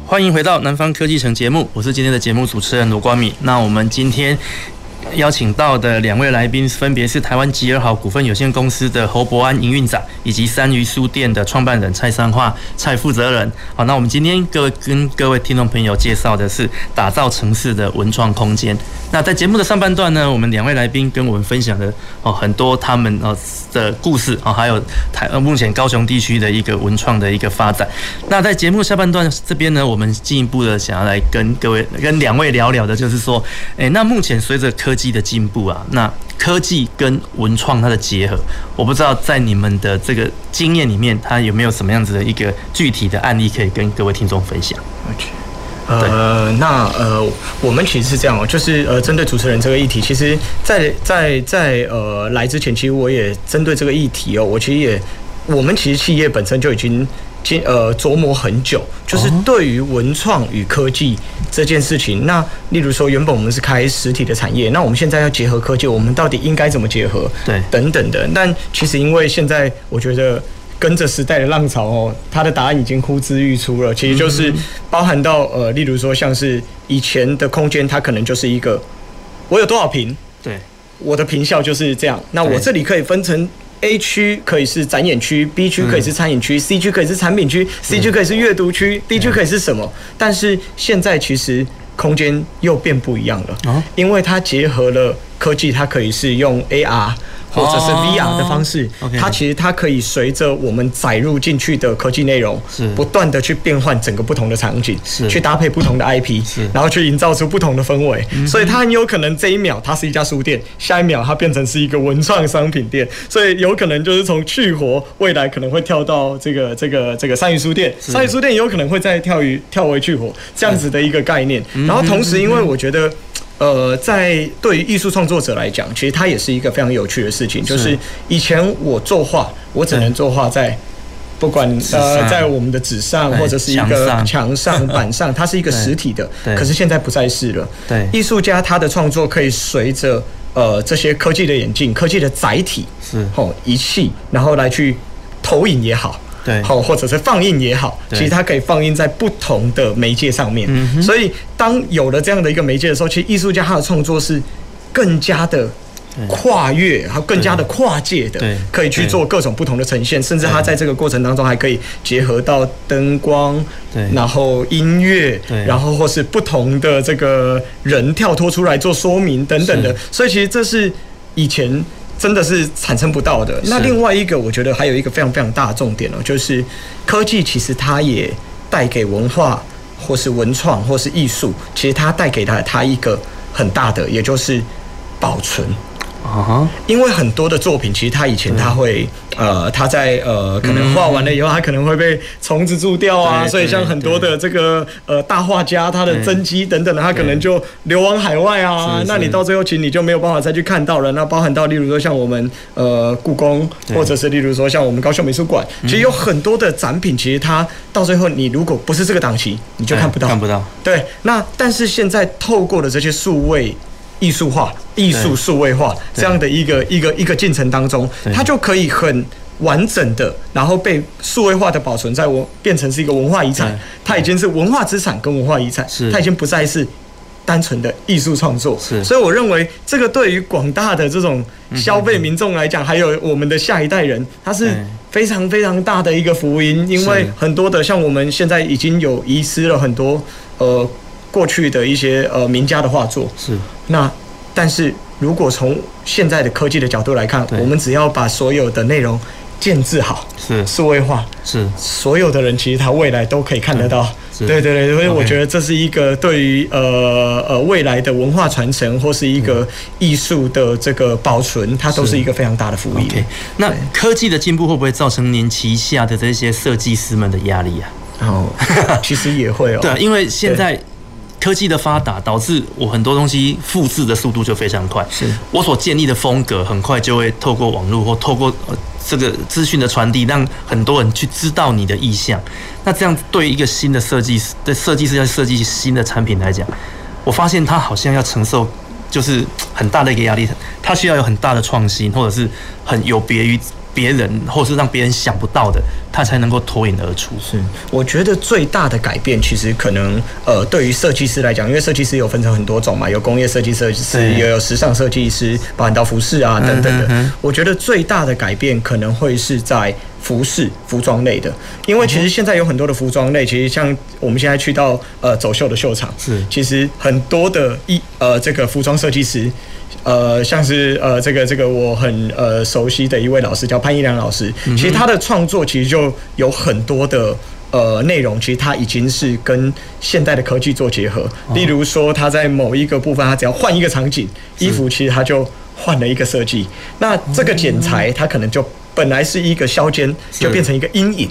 [0.05, 3.33] 欢迎回到南方科技城节目，我是今天的节目主持人罗光敏。
[3.43, 4.37] 那我们今天。
[5.15, 13.51] 邀请到的两位来宾分别是台湾吉尔好股份有限公司的侯伯安营运长，以及三余书店的创办人蔡三化蔡负责人。
[13.75, 18.77] 好，那我们今天各位跟各位听众朋友介绍的是打造城市的文创空间。
[19.11, 23.37] 那在节目的上半段呢，我们两位来宾跟我们分享的哦很多他们哦
[23.73, 24.79] 的故事啊，还有
[25.13, 27.89] 台呃目前高雄地区的一个文创的一个发展。
[28.29, 33.43] 那在节目下半段这边呢，我们进一步的想要来跟各位跟两位聊聊的，就是说，
[33.77, 38.39] 诶，那目前随着技的进步啊，那科技跟文创它的结合，
[38.77, 44.79] 我不知道在你们的这个经验里面，它有没有什么样子的一个具体的案例可以跟各位听众分享
[45.11, 45.25] ？OK，
[45.89, 47.25] 呃，那呃，
[47.61, 55.03] 我们其实是这样哦，就是呃，针对主持人这个议题，其实在，在在在呃来之前，其实我也针对这个议题哦，我其实也，
[55.47, 57.07] 我们其实企业本身就已经。
[57.65, 61.17] 呃，琢磨很久，就是对于文创与科技
[61.51, 62.27] 这件事情。
[62.27, 67.31] 那例如说，原本我们是开实体的产业，那我们现在要结合科技，我们到底应该怎么结合？
[67.47, 68.29] 对，等等的。
[68.35, 70.43] 但其实因为现在，我觉得
[70.79, 73.95] 跟着时代的浪潮哦，它的答案已经呼之欲出了。
[73.95, 74.53] 其实就是
[74.91, 78.81] 包含到呃，例如说，像是以前的空间，它可能就是一个
[79.49, 80.59] 我有多少平，对，
[80.99, 82.23] 我的平效就是这样。
[82.33, 83.49] 那我这里可以分成。
[83.81, 89.91] A 区可以是展演区，B 区可以是餐饮区，嗯，C 区可以是产品区，C 区可以是阅读区，D 区可以是什么？
[90.17, 97.13] 但是现在其实空间又变不一样了，因为它结合了科技，它可以是用 AR。
[97.51, 102.87] 或者是 VR 的方式，它其实它可以随着我们载入进去的科技内容，是。
[102.91, 105.27] 不断的去变换整个不同的场景，是。
[105.29, 106.69] 去搭配不同的 IP，是。
[106.75, 123.11] 然后去营造出不同的氛围，所以它很有可能这一秒它是一家书店，下一秒它变成是一个文创商品店，所以有可能就是从去活未来可能会跳到这个这个这个三余书店，三余书店也有可能会再跳于跳回去活这样子的一个概念，然后同时因为我觉得。
[123.59, 127.65] 呃，在对于艺术创作者来讲，其实它也是一个非常有趣的事情。
[127.65, 130.79] 就是以前我作画，我只能作画在
[131.41, 136.29] 不管呃在我们的纸上或者是一个墙上 板上，它是一个实体的。
[136.57, 137.69] 可是现在不再是了。
[137.89, 140.23] 对，艺术家他的创作可以随着
[140.55, 144.97] 呃这些科技的演进，科技的载体是哦仪器，然后来去
[145.43, 146.21] 投影也好。
[146.49, 150.67] 对，好，或者是放映也好，其实它可以放映在不同的媒介上面。
[151.03, 154.41] 所以，当有了这样的一个媒介的时候，其实艺术家他的创作是
[154.91, 155.69] 更加的
[156.27, 158.41] 跨越，还有更加的跨界的，
[158.73, 160.23] 可以去做各种不同的呈现。
[160.23, 163.63] 甚至他在这个过程当中还可以结合到灯光，
[164.15, 169.95] 然后音乐，然后或是不同的这个人跳脱出来做说明等等的。
[170.11, 170.91] 所以，其实这是
[171.35, 171.85] 以前。
[172.19, 173.61] 真的是产生不到的。
[173.65, 176.65] 那另外一个，我觉得还有一个非常非常大的重点哦，就是
[177.07, 178.31] 科技其实它也
[178.69, 179.63] 带给文化
[179.99, 183.19] 或是文创或是艺术，其实它带给它它一个
[183.53, 184.61] 很大的，也就是
[185.21, 185.67] 保存。
[186.29, 199.03] 啊哈，因为很多的作品，其实他以前他会呃，他在呃，可能画完了以后，他可能会被虫子蛀掉啊，所以像很多的这个呃大画家，他的真迹等等的，他可能就流亡海外啊。
[199.07, 201.11] 那你到最后其实你就没有办法再去看到了。
[201.13, 210.63] 那包含到例如说像我们呃故宫，或者是例如说像我们高雄美术馆，其实有很多的展品，其实它到最后你如果不是这个档期，你就看不到，看不到。
[210.85, 213.75] 对，那但是现在透过了这些数位。
[214.21, 219.25] 艺术化、艺术数位化这样的一个一个一个进程当中，它就可以很
[219.61, 226.87] 完整的，然后被数位化的保存在我变成是一个文化遗产，它已经是文化资产跟文化遗产，它已经不再是
[227.45, 228.77] 单纯的艺术创作。
[229.05, 231.45] 所以我认为这个对于广大的这种
[231.75, 234.71] 消费民众来讲，还有我们的下一代人，它是
[235.11, 240.23] 非常非常大的一个福音，因为很多的像我们现在已经有遗失了很多
[240.59, 240.89] 呃。
[241.31, 243.29] 过去的一些呃名家的画作。
[243.37, 243.57] 是。
[243.89, 244.11] 那，
[244.55, 249.19] 但是如果从现在的科技的角度来看，我们只要把所有的内容
[249.59, 250.67] 建置好，是。
[250.67, 251.67] 数位化，是。
[251.77, 254.09] 所有的人其实他未来都可以看得到。
[254.39, 259.67] 对对对，所以我觉得这是一个对于呃呃未来的文化传承或是一个
[259.99, 263.09] 艺术的这个保存，它都是一个非常大的福利。
[263.09, 263.25] Okay,
[263.57, 267.91] 那科技的进步会不会造成您旗下的这些设计师们的压力啊？
[268.21, 268.47] 哦，
[269.03, 269.81] 其实也会哦。
[269.83, 270.81] 对，因为现在。
[271.41, 278.77] 科技的发达导致我很多东西复制的速度就非常快，是我所建立的风格很快就会透过网络或透过呃
[279.07, 282.41] 这个资讯的传递，让很多人去知道你的意向。
[282.85, 286.67] 那这样对一个新的设计师的设计师要设计新的产品来讲，
[287.25, 288.69] 我发现他好像要承受
[289.11, 290.49] 就是很大的一个压力，
[290.83, 292.51] 他需要有很大的创新，或者是
[292.85, 293.59] 很有别于。
[293.95, 295.83] 别人，或是让别人想不到的，
[296.19, 297.31] 他才能够脱颖而出。
[297.41, 297.63] 是，
[297.93, 307.05] 我觉得最大的改变，其实可能，呃，对于设计师来讲，因为设计师有分成很多种嘛，有工业设计设计师，也有时尚设计师，包含到服饰啊等等的。
[307.05, 311.55] 嗯、哼哼我觉得最大的改变可能会是在服饰、服装类的，
[311.87, 319.49] 因为其实现在有很多的服装类，其实像我们现在去到呃走秀的秀场，是，其实很多的一呃这个服装设计师。
[320.05, 327.37] 呃，像是呃，这个这个我很呃熟悉的一位老师叫潘一良老师，其实他的创作其实就有很多的
[327.71, 331.29] 呃内容，其实他已经是跟现代的科技做结合。
[331.55, 334.29] 例如说，他在某一个部分，他只要换一个场景，
[334.59, 336.67] 衣服其实他就换了一个设计。
[336.99, 341.29] 那这个剪裁，它可能就本来是一个削尖，就变成一个阴影。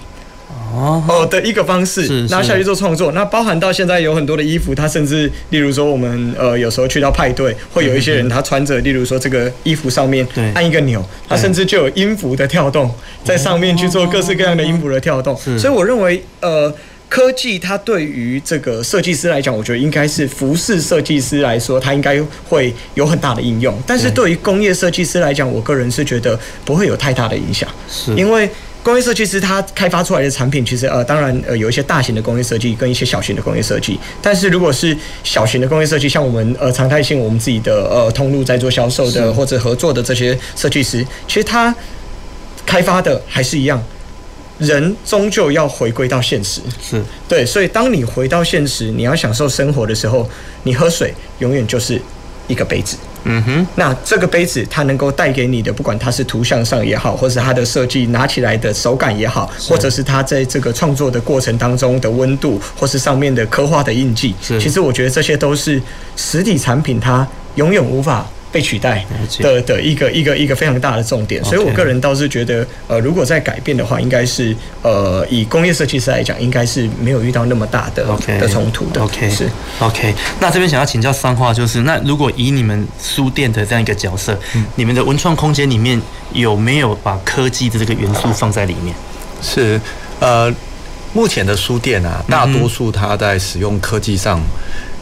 [0.73, 3.11] 哦的一个方式，然后下去做创作。
[3.11, 12.93] 那包含到现在有很多的衣服，它甚至，例如说我们呃有时候去到派对，会有一些人他穿着，例如说这个衣服上面按一个钮，它甚至就有音符的跳动
[13.23, 15.35] 在上面去做各式各样的音符的跳动。
[15.57, 16.73] 所以我认为，呃，
[17.09, 23.73] 科技它对于这个设计师来讲，我觉得应该是服饰设计师来说，它应该会有很大的应用。
[23.87, 28.49] 但是对于工业设计师来讲，我个人是觉得不会有太大的影响，是因为。
[28.87, 33.99] 工业设计师他开发出来的产品，其实呃，当然呃，有一些大型的工业设计跟一些小型的工业设计。
[34.21, 41.75] 但是如果是小型的工业设计，像我们呃常态性我们自己的呃通路在做销售的或者合作的这些设计师，其实他
[42.65, 43.83] 开发的还是一样，
[44.57, 46.61] 人终究要回归到现实。
[46.81, 50.25] 是对，所以当你回到现实，你要享受生活的时候，
[50.63, 52.01] 你喝水永远就是
[52.47, 52.97] 一个杯子。
[53.29, 65.81] 嗯哼，那这个杯子它能够带给你的，不管它是图像上也好，或是它的设计拿起来的手感也好，或者是它在这个创作的过程当中的温度，或是上面的刻画的印记，其实我觉得这些都是
[66.15, 68.25] 实体产品它永远无法。
[68.51, 69.05] 被取代
[69.39, 78.05] 的的一个一个一个非常大的重点，所以我个人倒是觉得，呃，如果在改变的话，应该是呃，以工业设计师来讲，应该是没有遇到那么大的
[78.39, 79.01] 的冲突的。
[79.01, 80.13] OK，是 OK。
[80.39, 84.37] 那这边想要请教三话，就是那如果以你们书店的这样一个角色，
[84.75, 86.01] 你们的文创空间里面
[86.33, 88.95] 有没有把科技的这个元素放在里面？
[89.41, 89.79] 是，
[90.19, 90.51] 呃，
[91.13, 94.41] 目前的书店啊，大多数它在使用科技上。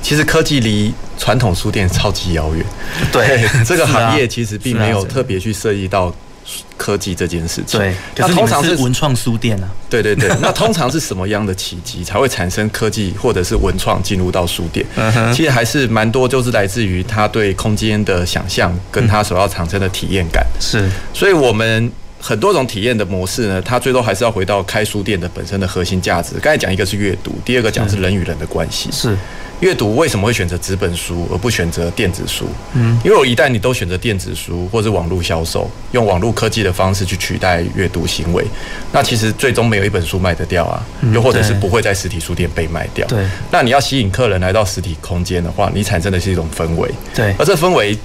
[0.06, 2.64] 其实科技离传统书店超级遥远，
[3.12, 6.14] 对这个行业其实并没有特别去涉及到
[6.78, 7.80] 科技这件事情。
[7.80, 9.68] 对，那通常是文创书店啊。
[9.90, 14.86] 对对对，那通常是什么样的契机才会产生科技或者是文创进入到书店？
[15.34, 20.46] 其实还是蛮多，就是来自于他对空间的想象跟他所要产生的体验感。
[20.60, 21.92] 是，所以我们。
[22.26, 26.34] 很多种体验的模式呢，它最终还是要回到开书店的本身的核心价值。
[26.42, 28.90] 刚才讲一个是阅读，第二个讲是人与人的关系。
[28.92, 29.16] 是
[29.60, 32.48] 阅读为什么会选择纸本书而不选择电子书？
[32.74, 38.44] 嗯，因为我一旦你都选择电子书或者网络销售，用网络科技的方式去取代阅读行为，
[38.92, 43.06] 那其实最终没有一本书卖得掉啊，又或者是不会在实体书店被卖掉。
[43.08, 46.90] 对，那你要吸引客人来到实体空间的话，你产生的是一种氛围。
[47.14, 47.96] 对，而这氛围。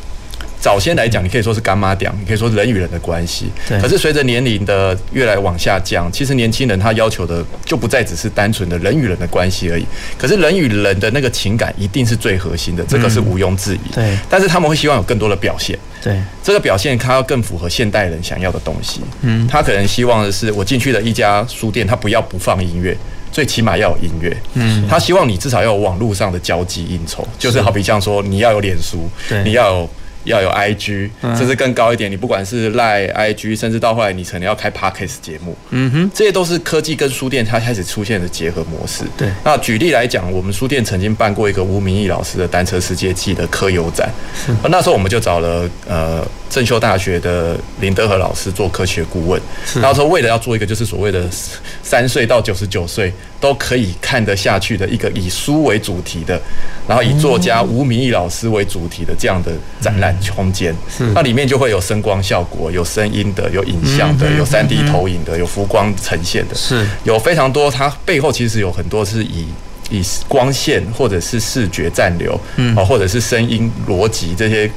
[0.60, 3.50] 早先来讲，你可以说是干妈屌，你可以说人与人的关系。
[3.80, 9.86] 可是随着年龄的越来往下降，其实年轻人他要求的就不再只是单纯的人与人的关系而已。
[10.18, 13.94] 可是人与人的那个情感一定是最核心的，这个是毋庸置疑。
[13.94, 14.18] 对。
[14.28, 15.78] 但是他们会希望有更多的表现。
[16.02, 16.20] 对。
[16.42, 19.00] 这个表现，他要更符合现代人想要的东西。
[19.22, 19.48] 嗯。
[19.48, 22.94] 他可能希望的是，我进去的一家书店，他不要不放音乐，
[23.32, 24.36] 最起码要有音乐。
[24.52, 24.86] 嗯。
[24.86, 29.90] 他希望你至少要有网络上的交际应酬，就是好比像说，你要有脸书，对，你要有。
[30.24, 32.10] 要有 IG，甚至更高一点。
[32.10, 39.04] 你不管是 Line、IG，甚至到后来你可能要开 Podcast 节目，嗯哼，这些都是科技跟书店它开始出现的结合模式。
[39.16, 44.10] 对，那举例来讲，我们书店曾经办过一个吴明义老师的单车世界记的科游展，
[44.68, 46.26] 那时候我们就找了呃。
[46.50, 49.40] 正修大学的林德和老师做科学顾问，
[49.76, 51.24] 然后说为了要做一个就是所谓的
[51.82, 56.38] 三岁到九十九岁都可以看得下去的一个以书为主题的，
[56.88, 60.74] 然后以作家吴明义老师为主题的这样的展览空间。
[61.14, 67.70] 那里面就会有声光效果、有声音的、有影像的、有三 D 投影的、有浮光呈现的，是有非常多。
[67.70, 69.46] 它背后其实有很多是以
[69.88, 74.68] 以光线或者是视觉暂留，嗯，或者是声音逻辑这些。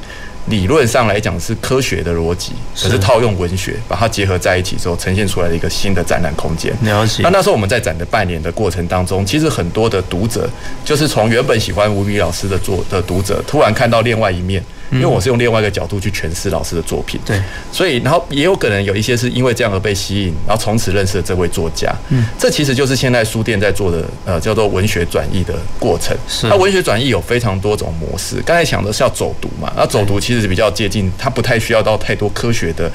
[0.48, 6.74] 理论上来讲是科学的逻辑，可是套用文学，把它结合在一起之后，呈现出来的一个新的展览空间。
[6.84, 7.24] 了解。
[7.24, 10.50] 那那时候我们在展的半年的过程当中，其实很多的读者，
[10.84, 14.64] 就是从原本喜欢吴宇老师的作的读者，突然看到另外一面。
[14.94, 17.42] 因为我是用另外一个角度去诠释老师的作品，对，
[17.72, 21.94] 所以然后也有可能有一些是因为这样而被吸引，然后从此认识了这位作家。
[22.10, 26.16] 嗯，这其实就是现在书店在做的，呃，叫做文学转译的过程。
[26.28, 28.42] 是，那文学转译有非常多种模式。
[28.46, 32.92] 刚才讲的是要走读嘛，那走读其实是比较接近，它不太需要到太多科学的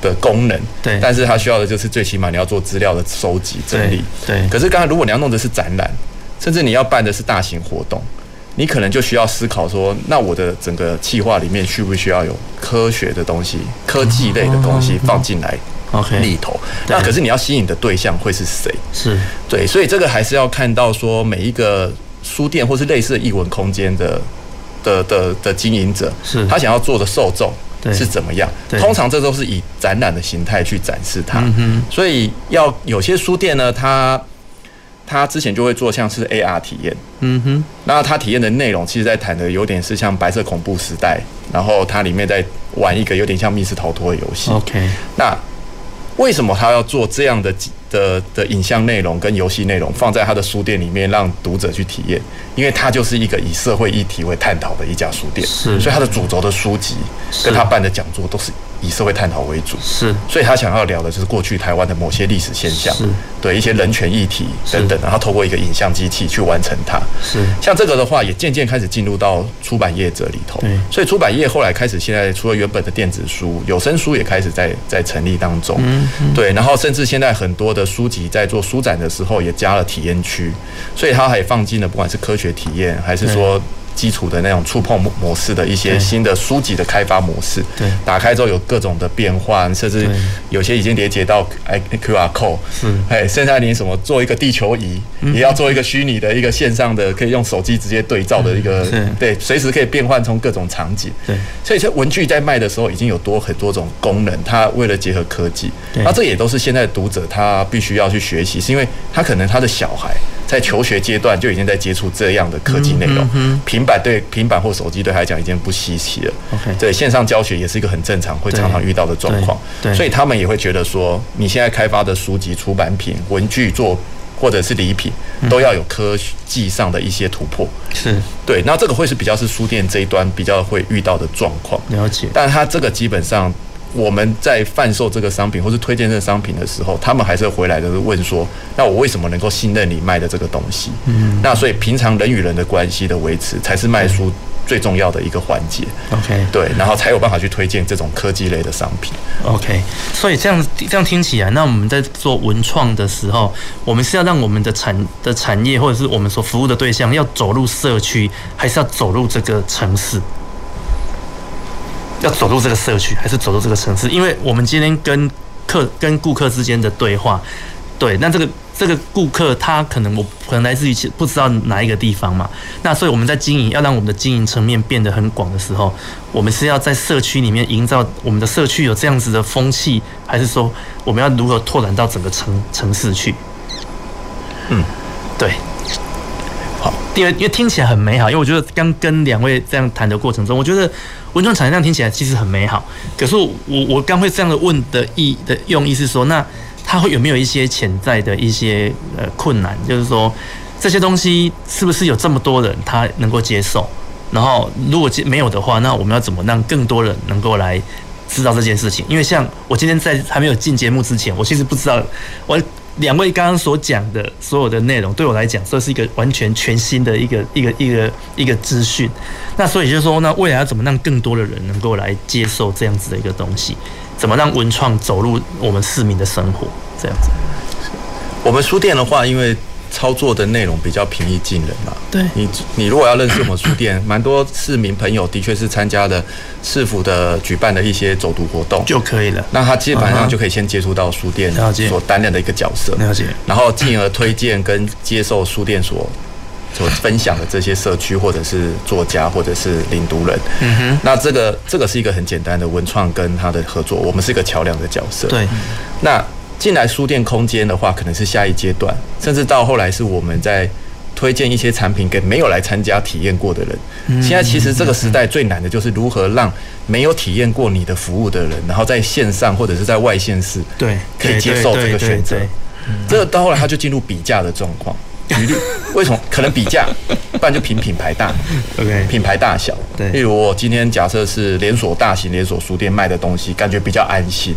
[0.00, 0.60] 的功能。
[0.82, 4.02] 对，但是它需要的就是最起码你要做资料的收集整理。
[4.26, 5.90] 对，可是刚才如果你要弄的是展览，
[6.40, 8.02] 甚至你要办的是大型活动。
[8.56, 15.56] 你可能就需要思考说，那我的整个计划里面需不需要有科学的东西、科技类的东西放进来
[15.92, 16.60] ？OK，里头。
[16.86, 18.70] 那可是你要吸引的对象会是谁？
[18.92, 21.90] 是对，所以这个还是要看到说每一个
[22.22, 24.20] 书店或是类似的艺文空间的
[24.84, 27.50] 的的的经营者，是他想要做的受众
[27.94, 28.46] 是怎么样？
[28.78, 31.42] 通常这都是以展览的形态去展示它。
[31.90, 34.22] 所以要有些书店呢，它。
[35.06, 41.20] 他之前就会做像是 AR 体验，嗯哼，那他体验的内容，其实在谈的有点是像白色恐怖时代，
[41.52, 42.44] 然后它里面在
[42.76, 44.50] 玩一个有点像密室逃脱的游戏。
[44.50, 45.36] OK，那
[46.16, 47.52] 为什么他要做这样的
[47.92, 52.20] 的的影像内容跟游戏内容放在他的书店里面让读者去体验？
[52.56, 56.96] 因为他就是一个以社会议题为探讨的一家书店，是，所以他的主轴的书籍
[57.44, 58.50] 跟他办的讲座都是。
[58.84, 62.92] 以社会探讨为主，是，所以他想要聊的就是过去台湾的某些历史现象，
[63.40, 67.38] 对一些人权议题等等，然后透过一个影像机器去完成它，是。
[67.60, 70.76] 像这个的话，也渐渐开始进入到出版业者里头，对。
[70.90, 76.52] 所以出版业后来开始，现在除了原本的电子书，有声书也开始在在成立当中，嗯，对。
[76.52, 80.52] 然后甚至现在很多的书籍在做书展的时候也加了体验区，
[80.96, 83.60] 所以它还放进了不管是科学体验还是说。
[83.94, 90.08] 基础的那种触碰模式的一些新的书籍的开发模式，对，打开之后有各种的变换，甚至
[90.50, 91.46] 有些已经连接到
[92.02, 95.00] QR code，是，哎，现在连什么做一个地球仪，
[95.34, 98.86] 也要做一个虚拟的一个线上的，可以用手机直接对照的一个，
[99.18, 110.14] 对，随时可以变换成各种场景，对，所以说文具在卖的时候已经有多很多种功能，它为了结合科技，那这也都是现在读者他必须要去学习，是因为他可能他的小孩。
[110.52, 113.26] 在求学阶段就已经在接触这样的科技内容，
[113.64, 116.34] 平板对平板或手机对他来讲已经不稀奇了。
[116.52, 119.58] OK，对线上教学也是一个很正常会常常遇到的状况，
[119.94, 123.98] 所以他们也会觉得说，你现在开发的书籍、出版品、文具做
[124.38, 125.10] 或者是礼品，
[125.48, 127.66] 都要有科技上的一些突破。
[127.94, 131.80] 是对，那这个会是比较是书店这一端比较会遇到的状况。
[131.88, 133.50] 了解，但他这个基本上。
[133.94, 144.32] 我们在贩售这个商品或是推荐这个商品的时候，他们还是会回来的问说：“那我为什么能够信任你卖的这个东西？”嗯，那所以平常人与人的关系的维持才是卖书
[144.66, 145.84] 最重要的一个环节。
[146.10, 149.12] OK，对，然后才有办法去推荐这种科技类的商品。
[149.44, 149.82] OK，
[150.14, 153.52] 所以这样这样听起来，那我们在做文创的时候，
[153.84, 160.20] 我们是要让我们的产的产业或者是我们所服务的对象要走入社区，还是要走入这个城市？
[162.22, 164.08] 要走入这个社区，还是走入这个城市？
[164.08, 165.30] 因为我们今天跟
[165.66, 167.40] 客跟顾客之间的对话。
[167.98, 172.50] 对，那这个这个顾客他可能我可能来自于不知道哪一个地方嘛，
[172.82, 175.94] 那所以我们在经营要让我们的经营层面变得很广的时候，
[176.32, 180.68] 我们是要在社区里面营造我们的社区有这样子的风气，还是说
[181.04, 183.32] 我们要如何拓展到整个城城市去？
[184.70, 184.82] 嗯，
[185.38, 185.52] 对。
[187.12, 190.90] 好，因为因为听起来很美好，因为我觉得刚跟两位这样谈的过程中，我觉得
[191.34, 192.84] 文创产业这样听起来其实很美好。
[193.16, 193.50] 可是我
[193.88, 196.44] 我刚会这样的问的意的用意是说，那
[196.84, 199.76] 它会有没有一些潜在的一些呃困难？
[199.86, 200.32] 就是说
[200.80, 203.86] 这些东西是不是有这么多人他能够接受？
[204.30, 207.80] 然后如果没有的话，那我们要怎么让更多人能够来
[208.28, 209.04] 知道这件事情？
[209.08, 212.02] 因为像我今天在还没有进节目之前，我其实不知道
[212.46, 212.60] 我。
[212.96, 219.08] 两位刚刚所讲的所有的内容，对我来讲，这是一个完全全新的一个一个一个一个资讯。
[219.56, 223.76] 那所以就是说，那未来要怎么让更多的人能够来接受这样子的一个东西？
[224.16, 226.66] 怎么让文创走入我们市民的生活？
[227.00, 227.30] 这样子。
[228.44, 229.56] 我们书店的话，因为。
[229.92, 231.92] 操作的内容比较平易近人嘛？
[232.10, 236.24] 对，你你如果要认识我们书店， 蛮多市民朋友的确是参加了
[236.62, 239.44] 市府的举办的一些走读活动就可以了。
[239.50, 241.52] 那他基本上就可以先接触到书店
[241.88, 243.26] 所担任的一个角色，了解。
[243.46, 246.08] 然后进而推荐跟接受书店所
[246.72, 250.38] 所分享的这些社区或者是作家或者是领读人。
[250.60, 250.98] 嗯哼。
[251.02, 255.28] 那这个这个是一个很简单的文创跟他的合作，我们是一个桥梁的角色。
[255.28, 255.46] 对。
[256.00, 256.24] 那。
[256.62, 260.70] 进来书店空间的话，可能是下一阶段，甚至到后来是我们在
[261.12, 264.22] 推荐一些产品给没有来参加体验过的人。
[264.22, 266.52] 现在其实这个时代最难的就是如何让
[266.86, 272.36] 没有体验过你的服务的人，然后在线上或者是在外线市，对，可以接受这个选择。
[273.08, 274.94] 这个到后来他就进入比价的状况。
[275.26, 275.54] 比例，
[275.94, 276.86] 为什么可能比价？
[277.32, 278.32] 不然就凭品牌大
[278.78, 279.76] ，OK，品牌大小。
[279.96, 284.54] 对，例如我今天假设是连锁大型连锁书店卖的东西，感觉比较安心。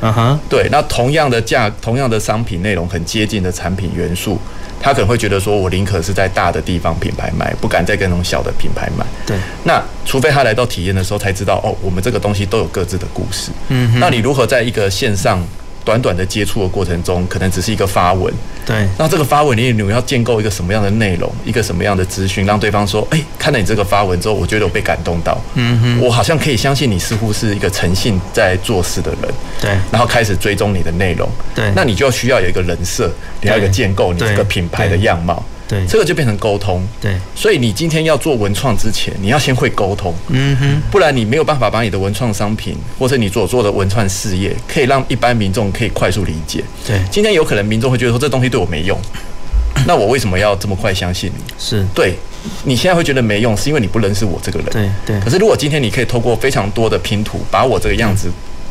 [0.00, 4.38] 嗯哼，对，那同样的价，同样的商品内容很接近的产品元素，
[4.80, 9.04] 他可能会觉得说，我宁可是在大的地方品牌买，不敢再跟那种小的品牌买。
[9.26, 13.50] 对，那除非他来到体验的时候才知道，哦，我们这个东西都有各自的故事。
[13.68, 15.42] 嗯哼，那你如何在一个线上？
[15.88, 18.30] 短短的接触的过程中，可能只是一个发文。
[18.66, 18.86] 对。
[18.98, 25.40] 那这个发文你，你要建构一个什么样的内容，一个什么样的资讯，让对方说：“哎，看了你这个发文之后，我觉得我被感动到。
[25.54, 26.00] 嗯哼。
[26.02, 29.32] 我好像可以相信你，似乎是一个诚信在做事的人。
[29.62, 29.70] 对。
[29.90, 31.26] 然后开始追踪你的内容。
[31.54, 31.72] 对。
[31.74, 33.10] 那你就需要有一个人设，
[33.40, 35.42] 你要有一个建构你这个品牌的样貌。
[35.68, 36.82] 对，这个就变成沟通。
[37.00, 40.14] 对，所以你今天要做文创之前，你要先会沟通。
[40.28, 46.64] 嗯哼，不然你没有办法把你的文创商品，或者你所做的文创事业，可以让一般民众可以快速理解。
[46.86, 48.98] 对，今天有可能民众会觉得说，这东西对我没用，
[49.86, 51.44] 那我为什么要这么快相信你？
[51.58, 52.14] 是对，
[52.64, 54.68] 你现在会觉得没用，是因为你不认识我这个人。
[54.70, 55.20] 对对。
[55.20, 58.30] 可是如果今天你可以透过非常多的拼图，把我这个样子。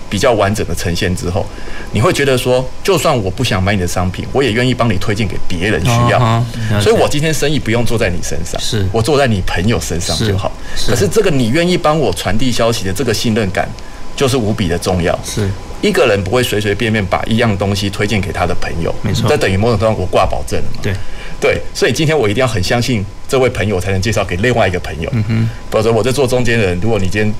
[0.10, 1.46] 比较完整的呈现之后，
[1.92, 6.18] 你会觉得说，就算我不想买你的商品，我也愿意帮你推荐给别人需要。
[6.20, 10.52] Uh 所以，我今天生意不用做在你身上，是我做在你朋友身上就好。
[10.88, 13.68] 可是，这个你愿意帮我传递消息的这个信任感，
[14.16, 15.18] 就是无比的重要。
[15.26, 15.50] 是
[15.82, 19.30] 一个人不会随随便便把一样东西推荐给他的朋友，没错。
[19.30, 20.80] 这等于某种程度上我挂保证了嘛？
[20.82, 20.94] 对
[21.40, 21.62] 对。
[21.74, 25.10] 所以今天我一定要很相信这位朋友，才能介绍给另外一个朋友。
[25.14, 25.50] 嗯哼。
[25.70, 27.34] 否则我在做中间人，如果你今天。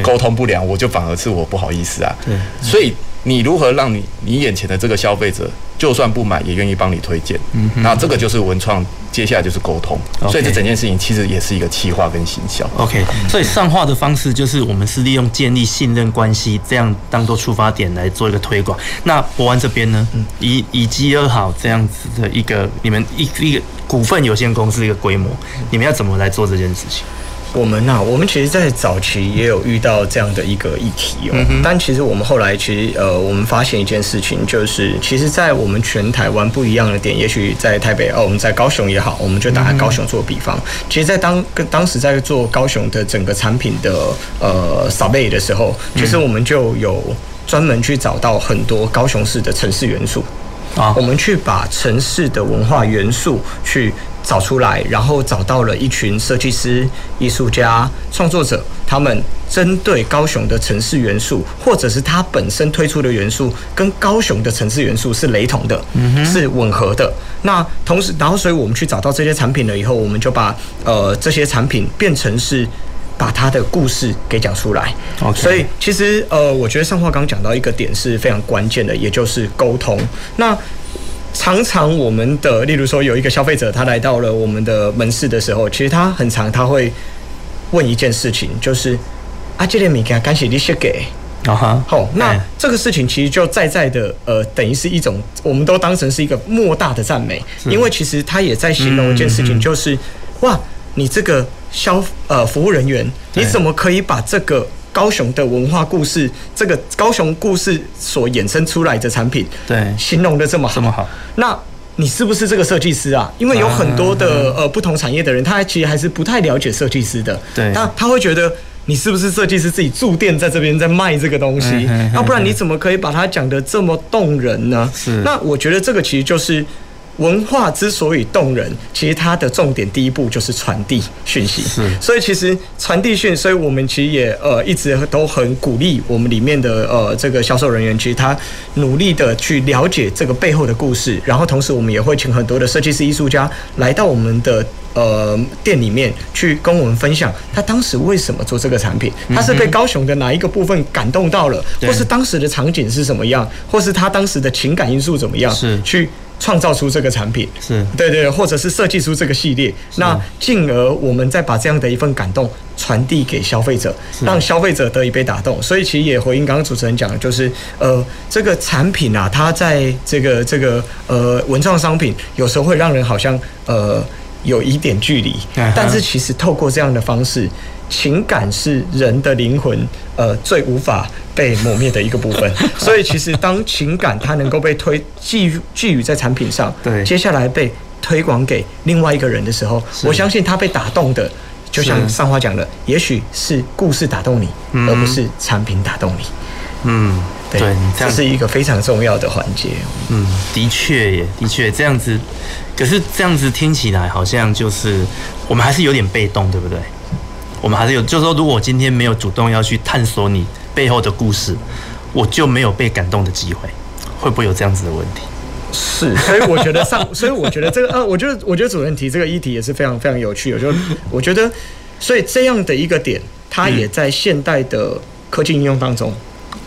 [0.00, 2.14] 沟通不良，我就反而是我不好意思啊。
[2.24, 7.38] 对，所以你如何让你你眼前的这个消费者，就算不买也愿意帮你推荐？
[7.52, 9.98] 嗯哼，那这个就是文创，接下来就是沟通。
[10.30, 12.68] 所以这整件事情其实也是一个企划跟行销。
[12.76, 18.76] OK，所以上画的方式就是我们是利用建立信任关系，这样当做出发点来做一个推广。
[19.04, 20.06] 那博安这边呢，
[20.40, 25.30] 以以集合好这样子的一个你们一一个股份有限公司一个规模，
[25.70, 27.04] 你们要怎么来做这件事情？
[27.54, 31.34] 我们呐、啊，我们其实，在早期也有遇到这样的一个议题哦。
[31.50, 40.56] 嗯、但其实我们后来，其实呃，我们发现一件事情，就是其实，在我们全台湾不一样的点，也许在台北哦，我们在高雄也好，我们就打高雄做比方。
[40.56, 43.92] 嗯、其实，在当跟当时在做高雄的整个产品的
[44.40, 47.02] 呃扫贝的时候，其实我们就有
[47.46, 50.24] 专门去找到很多高雄市的城市元素
[50.74, 53.92] 啊，我们去把城市的文化元素去。
[54.22, 67.12] 找出来，然后找到了一群设计师、艺术家、创作者，他们针对高雄的城市元素，或者是他本身推出的元素，跟高雄的城市元素是雷同的，嗯，是吻合的。
[67.42, 72.66] 那同时，然后，所以我们去找到这些产品了以后，我们就把呃这些产品变成是
[73.18, 74.94] 把他的故事给讲出来。
[75.34, 79.98] 所以其实呃，我觉得上话刚讲到一个点是非常关键的，也就是沟通。
[80.36, 80.56] 那
[81.34, 86.92] 常常我们的，例如说有一个消费者，他来到了我们的门市的时候，其实他很常他会
[87.70, 88.98] 问一件事情，就是
[89.56, 91.02] 啊，这个物件敢是你写给？
[91.44, 99.98] 啊哈，好，那这个事情其实就在在的，呃，等于是一种，我们都当成是一个莫大的赞美，因为其实他也在形容一件事情，就是
[100.40, 100.56] 哇，
[100.94, 103.04] 你这个消呃服务人员，
[103.34, 111.58] 你怎么可以把这个高雄的文化故事，这个高雄故事所衍生出来的产品，对，形容的这么好，这么好，那
[111.96, 113.32] 你是不是这个设计师啊？
[113.38, 118.52] 因为有很多的呃不同产业的人，他其实还是不太了解设计师的，对，那他会觉得。
[118.86, 121.88] 你是不是设计师自己驻店在这边在卖这个东西？
[122.12, 124.90] 要不然你怎么可以把它讲得这么动人呢？
[124.92, 125.22] 是。
[125.24, 126.66] 那我觉得这个其实就是
[127.18, 131.62] 文化之所以动人，其实它的重点第一步就是传递讯息。
[131.62, 131.82] 是。
[132.00, 138.36] 所以其实传递讯，所以我们其实也呃一直都很鼓励我们里面的呃这个销售人员，其实他
[138.74, 144.64] 努力的去了解这个背后的故事，然后同时我们也会请很多的设计师艺术家来到我们的。
[144.94, 149.10] 呃，店里面去跟我们分享，他当时为什么做这个产品？
[149.34, 155.50] 他是被高雄的哪一个部分感动到了，或是当时的场景是什么样，或是他当时的情感因素怎么样？
[155.54, 156.06] 是去
[156.42, 157.86] 创造出这个产品，是。
[157.96, 165.62] 对对，或者是设计出这个系列，那进而我们再把这样的一份感动传递给消费者，让消费者得以被打动。
[165.62, 174.04] 所以其实也回应刚刚主持人讲的，就是呃，这个产品啊，它在这个这个呃文创商品，有时候会让人好像呃。
[174.44, 177.48] 有一点距离，但是其实透过这样的方式，
[177.92, 179.86] 情感是人的灵魂
[180.16, 182.50] 呃最无法被磨灭的一个部分。
[182.78, 187.70] 所以其实当情感它能够被推寄寄予在产品上，对，接下来被
[188.00, 191.30] 推广给另外一个人的时候，我相信他被打动的，
[191.70, 194.48] 就像上花讲的，也许是故事打动你，
[194.88, 196.24] 而不是产品打动你。
[196.84, 197.60] 嗯，对，
[197.96, 199.68] 这是一个非常重要的环节。
[200.08, 202.18] 嗯，的确也的确这样子。
[202.74, 205.04] 可是这样子听起来好像就是
[205.46, 206.78] 我们还是有点被动，对不对？
[207.62, 210.44] 我们还是有，就是说，如果我今天没有主动要去探索你
[210.74, 211.56] 背后的故事，
[212.12, 213.68] 我就没有被感动的机会，
[214.20, 215.22] 会不会有这样子的问题？
[215.72, 220.58] 是，所以我觉得上，所以我觉得这个呃，我觉得我觉得主任提这个议题也是非常非常有趣的。
[220.58, 220.74] 就
[221.08, 221.50] 我觉得，
[222.00, 225.00] 所以这样的一个点，它也在现代的
[225.30, 226.12] 科技应用当中，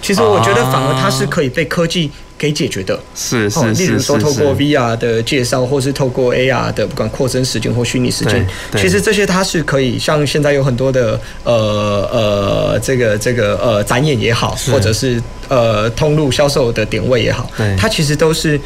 [0.01, 2.09] 其实我觉得反而它是可以被科技。
[2.39, 18.59] 可以解决的，是是，例如说透过 VR 的介绍，或是透过 AR 的，不管扩增时间或虚拟时间，其实这些它是可以，像现在有很多的呃呃，这个这个呃展演也好，或者是呃通路销售的点位也好，它其实都是。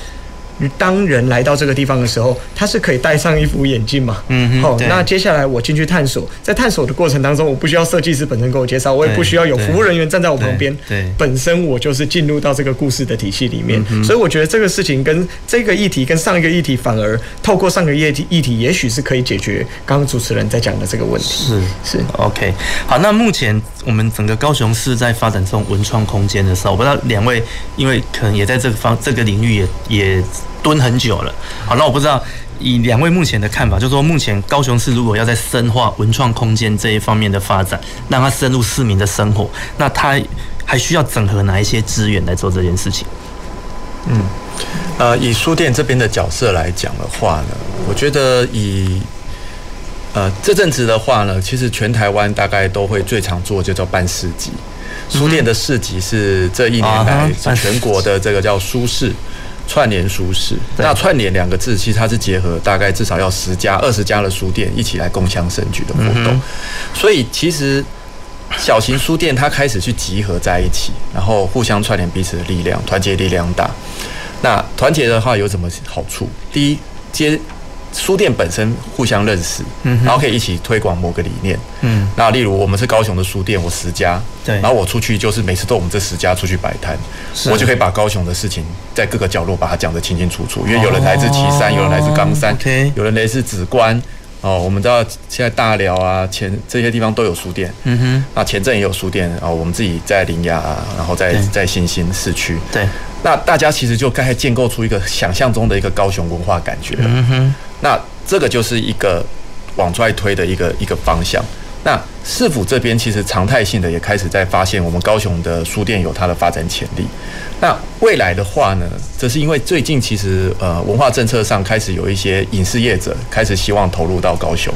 [0.77, 4.21] 当人来到这个地方的时候，他是可以戴上一副眼镜嘛？
[4.27, 10.75] 嗯好，那接下来我进去探索，在探索的过程当中，我不需要设计师本身给我介绍，我也不需要有服务人员站在我旁边。
[10.87, 13.83] 对，本身我就是进入到这个故事的体系里面。
[14.03, 21.45] 所以我觉得这个事情跟这个议题跟上一个议题，反而透过上个议题议题，也许是可以解决刚刚主持人在讲的这个问题。
[21.45, 22.53] 是是，OK。
[22.85, 27.41] 好，那目前我们整个高雄市在发展这种文创空间的时候，我不知道两位
[27.77, 30.23] 因为可能也在这个方这个领域也也。
[30.61, 31.33] 蹲很久了，
[31.65, 32.21] 好，那我不知道
[32.59, 37.79] 以两位目前的看法，就是说目前高雄市如果要在深化文创空间这一方面的发展，
[38.09, 40.19] 让它深入市民的生活，那它
[40.65, 43.07] 还需要整合哪一些资源来做这件事情？
[44.07, 44.21] 嗯，
[44.97, 47.55] 呃，以书店这边的角色来讲的话呢，
[47.87, 49.01] 我觉得以
[50.13, 54.51] 呃这阵子的话呢，其实全台湾大概都会最常做就叫办市集，
[55.09, 59.13] 书店的市集是这一年来全国的这个叫书市。
[59.69, 66.41] 串联书市，那串联两个字，其实它是结合大概至少要十家、二十家的书店一起来共襄盛举的活动。
[66.95, 67.85] 所以其实
[68.57, 73.69] 小型书店它开始去集合在一起，然后互相串联彼此的力量，团结力量大。
[74.41, 76.27] 那团结的话有什么好处？
[76.51, 76.79] 第一，
[77.11, 77.39] 接。
[77.91, 79.63] 书店本身互相认识，
[80.03, 81.57] 然后可以一起推广某个理念。
[81.81, 86.97] 嗯，那例如我们是高雄的书店，我十家，对，然后我出去就是每次都我们这十家出去摆摊，
[87.51, 88.63] 我就可以把高雄的事情
[88.93, 90.65] 在各个角落把它讲得清清楚楚。
[90.67, 92.55] 因为有人来自旗山，有人来自冈山，
[92.95, 93.99] 有人来自紫关。
[94.41, 97.73] 哦，我们知道现在大寮啊、前这些地方都有书店。
[97.83, 99.29] 嗯哼，那前镇也有书店。
[99.41, 100.63] 哦，我们自己在林雅，
[100.95, 102.57] 然后在在新兴市区。
[102.71, 102.87] 对，
[103.21, 106.95] 那大家其实就该建构出一个想象中的一个高雄文化感觉。
[106.99, 107.55] 嗯哼。
[107.81, 109.25] 那这个就是一个
[109.75, 111.43] 往外推的一个一个方向。
[111.81, 117.05] 那市府这边其实常态性的也开始在发现，我们高雄的书店有它的发展潜力。
[117.61, 118.85] 那未来的话呢，
[119.17, 124.73] 这是因为最近其实呃文化政策上开始有一些影视业者开始希望投入到高雄，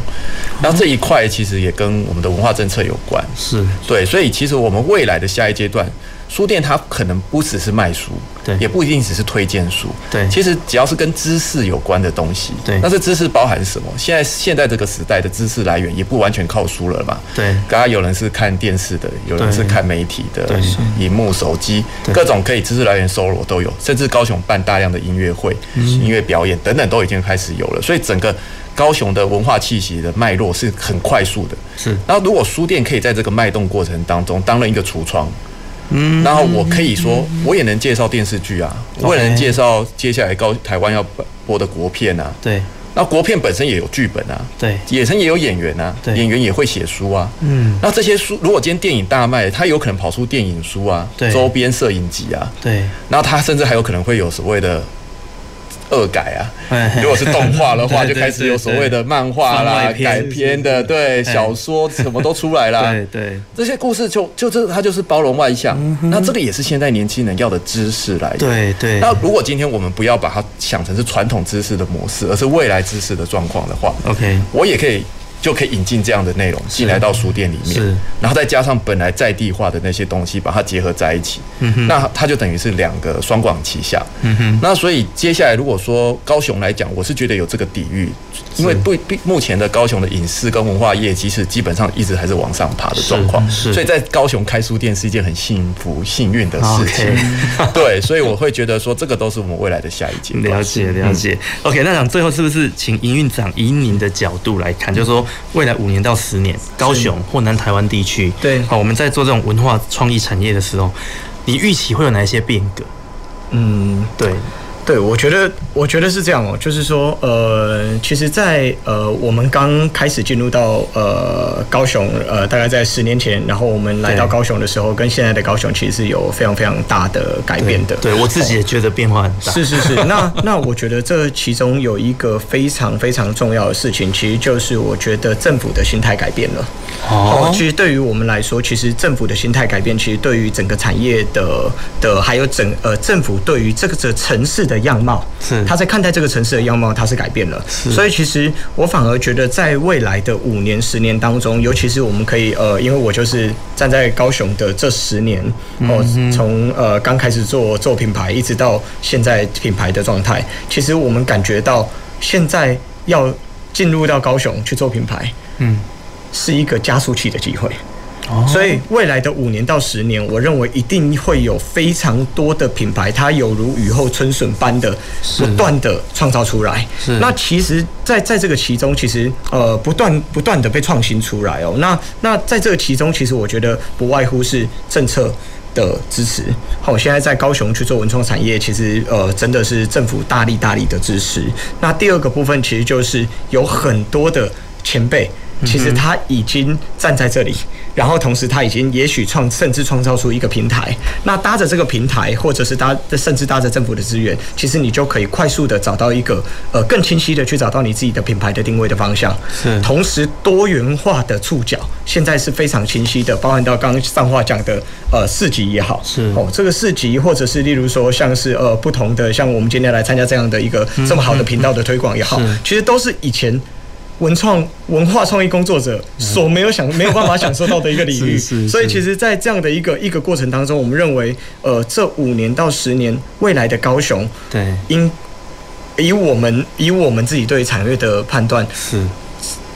[0.61, 3.21] 那这一块其实也跟我们的文化政策有关。
[3.35, 5.85] 是对，所以其实我们未来的下一阶段。
[6.33, 8.13] 书店它可能不只是卖书，
[8.43, 10.27] 对，也不一定只是推荐书，对。
[10.29, 12.79] 其实只要是跟知识有关的东西，对。
[12.81, 13.87] 那这知识包含什么？
[13.95, 17.53] 现在现在这个时代的知识来源也不完全靠书了嘛，对。
[17.69, 20.59] 刚刚有人是看电视的，有人是看媒体的，对，
[20.97, 28.35] 荧幕、手机，各种可以知识来源搜罗都有，甚至高雄办大量的音乐会、嗯、音乐表演等等都已经开始有了，所以整个
[28.73, 31.55] 高雄的文化气息的脉络是很快速的。
[31.77, 31.95] 是。
[32.07, 35.31] 然后如果书店可以在这个脉动过程当中当了一个橱窗。
[35.89, 41.05] 嗯，然后我可以说，我也能介绍电视剧啊，我也能介绍接下来高台湾要
[41.45, 42.33] 播的国片啊。
[42.41, 42.61] 对，
[42.95, 47.29] 那国片本身也有剧本啊，对，野生也有演员啊，对，演员也会写书啊。
[47.41, 54.81] 嗯，那这些书如果今天电影大卖，它有可能跑出电影书啊，对，周边摄影集啊，对，然后它甚至还有可能会有所谓的。
[55.93, 56.51] 恶改啊！
[57.01, 62.91] 如果是动画的话， 就开始有所谓的漫画啦、改编的，对小说什么都出来啦。
[62.91, 65.77] 对对，这些故事就就这它就是包容外向。
[66.09, 68.37] 那这个也是现在年轻人要的知识来源。
[68.39, 68.99] 对对。
[68.99, 75.03] 那如果今天我们不要把它想成是传统知识的模式，而是未来知识的状况的话，OK，我也可以。
[75.43, 84.59] 就可以引进这样的内容进来到书店里面，是，然后再加上本来在地化的那些东西，把它结合在一起，嗯哼，那它就等于是两个双管齐下，嗯哼。
[84.61, 88.09] 那所以接下来如果说高雄来讲，我是觉得有这个底蕴，
[88.55, 93.73] 因为对目前的高雄的影视跟文化业，其实基本上一直还是往上爬的状况，是。
[93.73, 97.05] 所以在高雄开书店是一件很幸福、幸运的事情
[97.75, 97.99] 对。
[97.99, 100.57] 所以我会觉得说，这个都是我们未来的下一阶段。
[100.57, 101.37] 了解，了解。
[101.63, 110.91] 嗯、OK，那讲最后是不是请营运长以您的角度来看，就是说未来五年到十年，高雄或南台湾地区，对，好，我们在做这种文化创意产业的时候，
[111.45, 112.83] 你预期会有哪一些变革？
[113.51, 114.33] 嗯，对。
[114.85, 127.95] 对，我觉得，我觉得是这样哦，就是说，呃，其实在，在呃，我们刚开始进入到呃高雄，呃，大概在十年前，然后我们来到高雄的时候，跟现在的高雄其实是有非常非常大的改变的。
[127.95, 129.51] 对，对我自己也觉得变化很大。
[129.53, 136.67] 是是是，那那我觉得这其中有一个非常非常重要的事情，其实就是我觉得政府的心态改变了。
[137.09, 144.83] 哦，其实对于我们来说，其实政府的心态改变，其实对于整个产业的的，还有整呃政府对于这个这城市的。
[144.83, 145.63] 样貌是。
[145.63, 155.41] 他在看待这个城市的样貌，他是改变了，所以其实我反而觉得，在未来的五年、十年当中，尤其是我们可以呃，因为我就是站在高雄的这十年
[155.79, 161.89] 哦，从呃刚开始做做品牌，一直到现在品牌的状态，其实我们感觉到
[162.19, 163.33] 现在要
[163.71, 165.79] 进入到高雄去做品牌，嗯，
[166.33, 167.69] 是一个加速器的机会。
[168.47, 174.97] 所以未来的五年到十年，我认为一定会有非常多的品牌，它有如雨后春笋般的
[175.37, 176.87] 不断的创造出来。
[176.97, 177.19] 是。
[177.19, 181.75] 那其实，在在这个其中，其实呃，不断不断的被创新出来哦。
[181.79, 185.31] 那那在这个其中，其实我觉得不外乎是政策
[185.75, 186.43] 的支持。
[186.81, 191.43] 好，现在在高雄去做文创产业，其实呃，真的是政府大力大力的支持。
[191.81, 194.49] 那第二个部分，其实就是有很多的
[194.81, 195.29] 前辈。
[195.65, 197.55] 其实他已经站在这里，
[197.95, 200.95] 然后同时他已经也许创甚至创造出一个平台。
[201.23, 209.35] 那搭着这个平台，或者是搭甚至搭着政府的资源，其实你就可以快速的找到一个呃更清晰的去找到你自己的品牌的定位的方向。
[209.53, 214.81] 是，同时多元化的触角现在是非常清晰的，包含到刚刚上话讲的
[215.11, 223.59] 呃市集也好，是哦这个市集或者是例如说像是呃不同的像我们今天来参加这样的一个这么好的频道的推广也好，其实都是以前。
[224.23, 235.11] 文创文化创意工作者所没有享没有办法享受到的一个领域， 所以其实，在这样的一个一个过程当中，我们认为，呃，这五年到十年未来的高雄，对，应
[235.97, 239.05] 以我们以我们自己对产业的判断，是。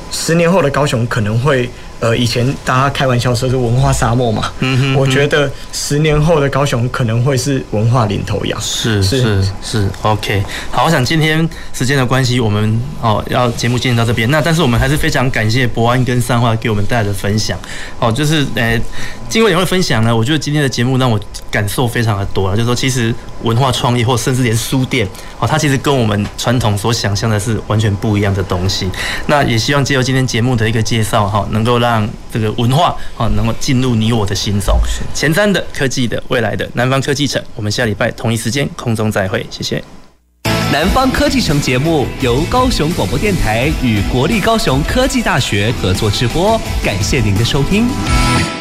[0.10, 1.70] 十年后的高雄可能会。
[2.00, 8.60] 呃，以前大家开玩笑说是文化沙漠嘛，嗯哼，我觉得十年后的高雄可能会是文化领头羊。
[8.62, 10.44] 是是是，OK。
[10.72, 14.30] 好，我想今天时间的关系，我们哦要节目进行到这边。
[14.30, 17.58] 那但是我们还是非常感谢博安跟三花给我们带来的分享。
[18.00, 18.80] 哦，就是呃，
[19.28, 21.20] 经过两位分享呢，我觉得今天的节目让我
[21.50, 22.56] 感受非常的多了。
[22.56, 25.08] 就是说，其实文化创意或甚至连书店，
[25.40, 28.88] 哦，它其实跟我们传统所想象的是完全不一样的东西。
[29.26, 34.78] 那也希望借由今天节目的一个介绍，哈，能够让让这个文化啊，能够进入你我的心中。
[35.14, 39.84] 前瞻的科技的未来的南方科技城，我们下礼拜同一时间空中再会，谢谢。
[40.72, 48.57] 南方科技城节目由高雄广播电台与国立高雄科技大学合作直播，感谢您的收听。